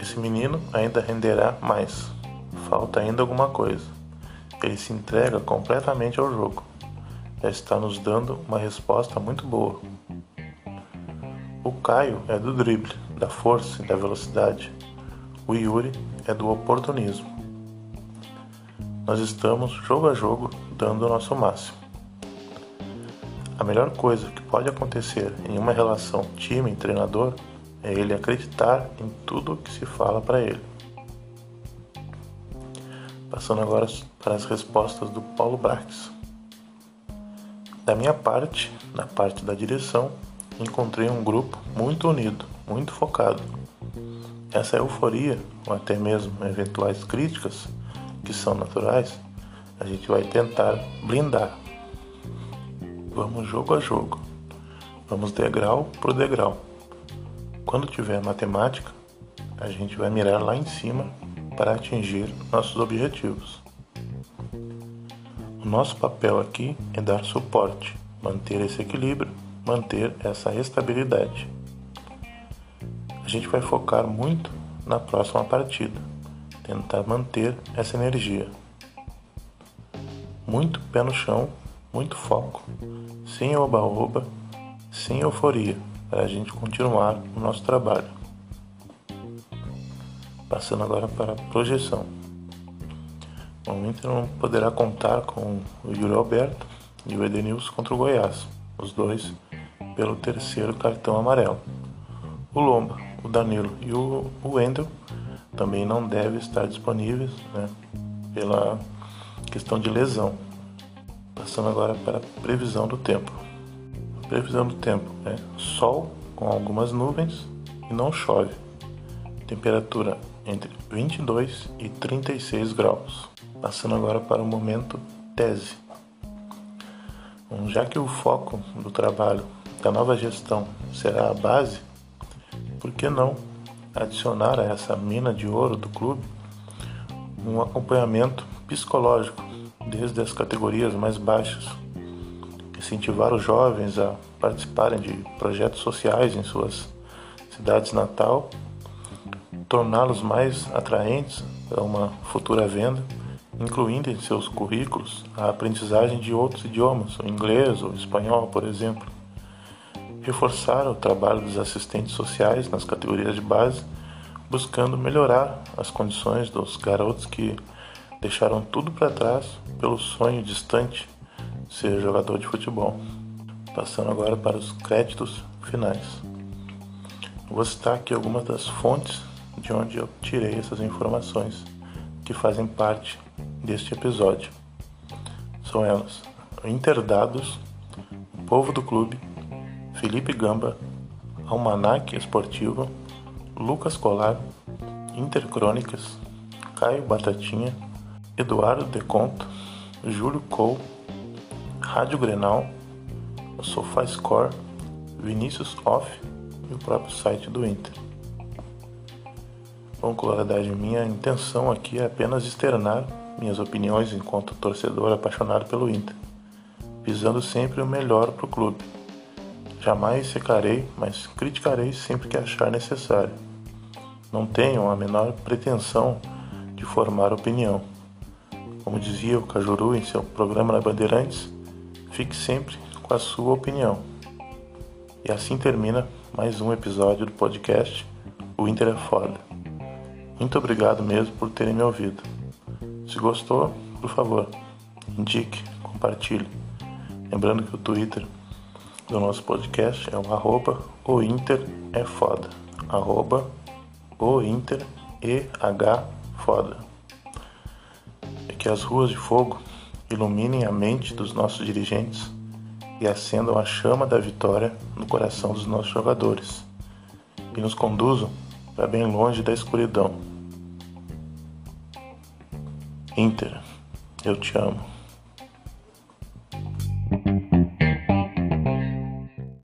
Esse 0.00 0.18
menino 0.18 0.60
ainda 0.72 1.00
renderá 1.00 1.56
mais. 1.60 2.10
Falta 2.68 3.00
ainda 3.00 3.22
alguma 3.22 3.48
coisa. 3.48 3.86
Ele 4.62 4.76
se 4.76 4.92
entrega 4.92 5.38
completamente 5.40 6.18
ao 6.18 6.32
jogo 6.32 6.62
já 7.44 7.50
está 7.50 7.78
nos 7.78 7.98
dando 7.98 8.38
uma 8.48 8.58
resposta 8.58 9.20
muito 9.20 9.46
boa. 9.46 9.78
O 11.62 11.70
Caio 11.72 12.22
é 12.26 12.38
do 12.38 12.54
drible, 12.54 12.94
da 13.18 13.28
força 13.28 13.82
e 13.82 13.86
da 13.86 13.94
velocidade. 13.94 14.72
O 15.46 15.54
Yuri 15.54 15.92
é 16.26 16.32
do 16.32 16.48
oportunismo. 16.48 17.26
Nós 19.06 19.20
estamos 19.20 19.72
jogo 19.72 20.08
a 20.08 20.14
jogo 20.14 20.48
dando 20.78 21.04
o 21.04 21.08
nosso 21.10 21.36
máximo. 21.36 21.83
A 23.56 23.62
melhor 23.62 23.90
coisa 23.96 24.30
que 24.30 24.42
pode 24.42 24.68
acontecer 24.68 25.32
em 25.48 25.56
uma 25.56 25.72
relação 25.72 26.24
time-treinador 26.36 27.34
é 27.84 27.92
ele 27.92 28.12
acreditar 28.12 28.88
em 28.98 29.08
tudo 29.24 29.56
que 29.56 29.70
se 29.70 29.86
fala 29.86 30.20
para 30.20 30.40
ele. 30.40 30.60
Passando 33.30 33.62
agora 33.62 33.86
para 34.18 34.34
as 34.34 34.44
respostas 34.44 35.08
do 35.10 35.20
Paulo 35.20 35.56
Brax. 35.56 36.10
Da 37.84 37.94
minha 37.94 38.14
parte, 38.14 38.72
na 38.94 39.06
parte 39.06 39.44
da 39.44 39.54
direção, 39.54 40.10
encontrei 40.58 41.08
um 41.08 41.22
grupo 41.22 41.58
muito 41.76 42.08
unido, 42.08 42.46
muito 42.66 42.92
focado. 42.92 43.42
Essa 44.50 44.78
euforia, 44.78 45.38
ou 45.66 45.74
até 45.74 45.96
mesmo 45.96 46.32
eventuais 46.44 47.04
críticas, 47.04 47.68
que 48.24 48.32
são 48.32 48.54
naturais, 48.54 49.18
a 49.78 49.84
gente 49.84 50.08
vai 50.08 50.22
tentar 50.22 50.76
blindar. 51.04 51.63
Vamos 53.14 53.46
jogo 53.46 53.74
a 53.74 53.78
jogo. 53.78 54.18
Vamos 55.08 55.30
degrau 55.30 55.84
por 56.00 56.12
degrau. 56.12 56.58
Quando 57.64 57.86
tiver 57.86 58.20
matemática, 58.20 58.90
a 59.56 59.68
gente 59.68 59.94
vai 59.94 60.10
mirar 60.10 60.42
lá 60.42 60.56
em 60.56 60.66
cima 60.66 61.06
para 61.56 61.76
atingir 61.76 62.28
nossos 62.50 62.74
objetivos. 62.76 63.62
O 65.62 65.64
nosso 65.64 65.96
papel 65.96 66.40
aqui 66.40 66.76
é 66.92 67.00
dar 67.00 67.24
suporte, 67.24 67.96
manter 68.20 68.60
esse 68.62 68.82
equilíbrio, 68.82 69.30
manter 69.64 70.12
essa 70.18 70.52
estabilidade. 70.52 71.48
A 73.24 73.28
gente 73.28 73.46
vai 73.46 73.60
focar 73.60 74.08
muito 74.08 74.50
na 74.84 74.98
próxima 74.98 75.44
partida, 75.44 76.00
tentar 76.64 77.04
manter 77.04 77.56
essa 77.76 77.96
energia. 77.96 78.48
Muito 80.44 80.80
pé 80.92 81.04
no 81.04 81.14
chão, 81.14 81.48
muito 81.94 82.16
foco, 82.16 82.60
sem 83.38 83.56
oba-oba, 83.56 84.24
sem 84.92 85.20
euforia, 85.20 85.76
para 86.08 86.22
a 86.22 86.26
gente 86.26 86.52
continuar 86.52 87.18
o 87.36 87.40
nosso 87.40 87.62
trabalho. 87.64 88.06
Passando 90.48 90.84
agora 90.84 91.08
para 91.08 91.32
a 91.32 91.36
projeção. 91.50 92.06
O 93.66 93.86
Inter 93.86 94.08
não 94.08 94.28
poderá 94.38 94.70
contar 94.70 95.22
com 95.22 95.60
o 95.82 95.90
Yuri 95.90 96.14
Alberto 96.14 96.66
e 97.06 97.16
o 97.16 97.24
Edenilson 97.24 97.72
contra 97.72 97.94
o 97.94 97.96
Goiás, 97.96 98.46
os 98.78 98.92
dois 98.92 99.32
pelo 99.96 100.14
terceiro 100.16 100.74
cartão 100.74 101.16
amarelo. 101.16 101.58
O 102.54 102.60
Lomba, 102.60 102.96
o 103.22 103.28
Danilo 103.28 103.72
e 103.80 103.92
o 103.92 104.30
Wendel 104.44 104.86
também 105.56 105.84
não 105.84 106.06
devem 106.06 106.38
estar 106.38 106.66
disponíveis 106.66 107.32
né, 107.52 107.68
pela 108.32 108.78
questão 109.50 109.80
de 109.80 109.90
lesão. 109.90 110.34
Passando 111.34 111.68
agora 111.68 111.94
para 111.94 112.18
a 112.18 112.40
previsão 112.40 112.86
do 112.86 112.96
tempo. 112.96 113.32
Previsão 114.28 114.66
do 114.66 114.76
tempo 114.76 115.10
é 115.26 115.36
sol 115.58 116.14
com 116.36 116.48
algumas 116.48 116.92
nuvens 116.92 117.46
e 117.90 117.92
não 117.92 118.12
chove. 118.12 118.54
Temperatura 119.46 120.16
entre 120.46 120.70
22 120.90 121.68
e 121.78 121.88
36 121.88 122.72
graus. 122.72 123.28
Passando 123.60 123.96
agora 123.96 124.20
para 124.20 124.42
o 124.42 124.46
momento 124.46 124.98
tese. 125.34 125.74
Bom, 127.50 127.68
já 127.68 127.84
que 127.84 127.98
o 127.98 128.06
foco 128.06 128.58
do 128.76 128.90
trabalho 128.90 129.44
da 129.82 129.90
nova 129.90 130.16
gestão 130.16 130.66
será 130.92 131.30
a 131.30 131.34
base, 131.34 131.80
por 132.80 132.90
que 132.92 133.08
não 133.08 133.36
adicionar 133.94 134.58
a 134.58 134.64
essa 134.64 134.96
mina 134.96 135.34
de 135.34 135.46
ouro 135.46 135.76
do 135.76 135.88
clube 135.88 136.22
um 137.46 137.60
acompanhamento 137.60 138.46
psicológico 138.66 139.43
desde 139.86 140.20
as 140.20 140.32
categorias 140.32 140.94
mais 140.94 141.16
baixas, 141.16 141.68
incentivar 142.78 143.32
os 143.32 143.42
jovens 143.42 143.98
a 143.98 144.14
participarem 144.40 144.98
de 144.98 145.12
projetos 145.38 145.80
sociais 145.80 146.34
em 146.34 146.42
suas 146.42 146.88
cidades 147.50 147.92
natal, 147.92 148.50
torná-los 149.68 150.22
mais 150.22 150.72
atraentes 150.74 151.44
para 151.68 151.82
uma 151.82 152.08
futura 152.24 152.66
venda 152.66 153.02
incluindo 153.60 154.10
em 154.10 154.18
seus 154.20 154.48
currículos 154.48 155.24
a 155.36 155.48
aprendizagem 155.48 156.18
de 156.18 156.32
outros 156.32 156.64
idiomas, 156.64 157.18
o 157.18 157.26
inglês 157.26 157.82
ou 157.82 157.94
espanhol, 157.94 158.48
por 158.48 158.64
exemplo. 158.64 159.06
Reforçar 160.22 160.86
o 160.88 160.94
trabalho 160.94 161.42
dos 161.42 161.58
assistentes 161.58 162.12
sociais 162.12 162.68
nas 162.68 162.84
categorias 162.84 163.34
de 163.34 163.40
base, 163.40 163.82
buscando 164.50 164.96
melhorar 164.96 165.62
as 165.76 165.90
condições 165.90 166.48
dos 166.50 166.76
garotos 166.76 167.26
que 167.26 167.56
deixaram 168.24 168.62
tudo 168.62 168.90
para 168.90 169.10
trás 169.10 169.44
pelo 169.78 169.98
sonho 169.98 170.42
distante 170.42 171.06
de 171.68 171.74
ser 171.74 172.00
jogador 172.00 172.38
de 172.38 172.46
futebol. 172.46 172.98
Passando 173.74 174.10
agora 174.10 174.34
para 174.34 174.56
os 174.56 174.72
créditos 174.72 175.44
finais. 175.64 176.22
Vou 177.50 177.62
citar 177.66 177.96
aqui 177.96 178.14
algumas 178.14 178.44
das 178.44 178.66
fontes 178.66 179.20
de 179.58 179.74
onde 179.74 179.98
eu 179.98 180.08
tirei 180.22 180.54
essas 180.54 180.80
informações 180.80 181.66
que 182.24 182.32
fazem 182.32 182.66
parte 182.66 183.18
deste 183.62 183.92
episódio. 183.92 184.50
São 185.62 185.84
elas: 185.84 186.22
Interdados, 186.64 187.58
O 188.32 188.42
Povo 188.44 188.72
do 188.72 188.80
Clube, 188.80 189.20
Felipe 189.96 190.32
Gamba, 190.32 190.78
Almanac 191.46 192.16
Esportivo, 192.16 192.90
Lucas 193.54 193.98
Colar, 193.98 194.40
Intercrônicas, 195.14 196.16
Caio 196.74 197.02
Batatinha, 197.02 197.74
Eduardo 198.36 198.84
Deconto, 198.84 199.46
Júlio 200.04 200.40
Cole, 200.50 200.78
Rádio 201.80 202.18
Grenal, 202.18 202.66
SofaScore, 203.62 204.50
Vinícius 205.20 205.76
Off 205.84 206.10
e 206.68 206.74
o 206.74 206.78
próprio 206.78 207.14
site 207.14 207.48
do 207.48 207.64
Inter. 207.64 207.92
Com 210.00 210.14
claridade 210.14 210.68
minha 210.70 211.04
intenção 211.04 211.70
aqui 211.70 211.98
é 211.98 212.06
apenas 212.06 212.44
externar 212.44 213.04
minhas 213.38 213.58
opiniões 213.58 214.12
enquanto 214.12 214.54
torcedor 214.54 215.12
apaixonado 215.12 215.66
pelo 215.66 215.88
Inter, 215.88 216.14
visando 217.04 217.40
sempre 217.40 217.80
o 217.80 217.86
melhor 217.86 218.32
para 218.32 218.46
o 218.46 218.48
clube. 218.48 218.84
Jamais 219.80 220.26
secarei, 220.26 220.84
mas 220.98 221.26
criticarei 221.26 221.92
sempre 221.92 222.28
que 222.28 222.36
achar 222.36 222.70
necessário. 222.70 223.32
Não 224.32 224.44
tenho 224.44 224.90
a 224.90 224.96
menor 224.96 225.32
pretensão 225.44 226.20
de 226.74 226.84
formar 226.84 227.32
opinião. 227.32 227.93
Como 228.84 229.00
dizia 229.00 229.38
o 229.38 229.46
Cajuru 229.46 229.94
em 229.94 230.04
seu 230.04 230.22
programa 230.22 230.74
na 230.74 230.80
Bandeirantes, 230.80 231.50
fique 232.12 232.36
sempre 232.36 232.76
com 233.02 233.14
a 233.14 233.18
sua 233.18 233.54
opinião. 233.54 234.00
E 235.24 235.32
assim 235.32 235.56
termina 235.56 236.06
mais 236.36 236.60
um 236.60 236.70
episódio 236.70 237.24
do 237.24 237.32
podcast 237.32 238.06
O 238.58 238.68
Inter 238.68 238.88
é 238.88 238.94
Foda. 238.94 239.40
Muito 240.38 240.58
obrigado 240.58 241.02
mesmo 241.02 241.34
por 241.36 241.48
terem 241.48 241.72
me 241.72 241.82
ouvido. 241.82 242.22
Se 243.08 243.18
gostou, 243.18 243.72
por 244.02 244.10
favor, 244.10 244.48
indique, 245.16 245.64
compartilhe. 245.82 246.46
Lembrando 247.32 247.62
que 247.62 247.74
o 247.74 247.78
Twitter 247.78 248.26
do 249.08 249.18
nosso 249.18 249.42
podcast 249.44 250.14
é 250.14 250.18
o 250.18 250.32
arroba 250.32 250.82
o 251.06 251.22
Inter 251.22 251.64
é 251.92 252.04
foda. 252.04 252.50
Arroba 252.88 253.50
o 254.18 254.42
Inter 254.42 254.84
EH 255.22 256.04
foda. 256.36 256.93
Que 258.64 258.70
as 258.70 258.82
ruas 258.82 259.10
de 259.10 259.16
fogo 259.18 259.58
iluminem 260.08 260.64
a 260.64 260.72
mente 260.72 261.12
dos 261.12 261.34
nossos 261.34 261.66
dirigentes 261.66 262.32
e 262.98 263.06
acendam 263.06 263.58
a 263.58 263.64
chama 263.66 264.06
da 264.06 264.18
vitória 264.18 264.74
no 264.96 265.04
coração 265.04 265.52
dos 265.52 265.66
nossos 265.66 265.92
jogadores 265.92 266.64
e 267.54 267.60
nos 267.60 267.74
conduzam 267.74 268.30
para 268.74 268.86
bem 268.86 269.04
longe 269.04 269.42
da 269.42 269.52
escuridão. 269.52 270.14
Inter, 273.14 273.60
eu 274.24 274.34
te 274.34 274.56
amo. 274.56 274.80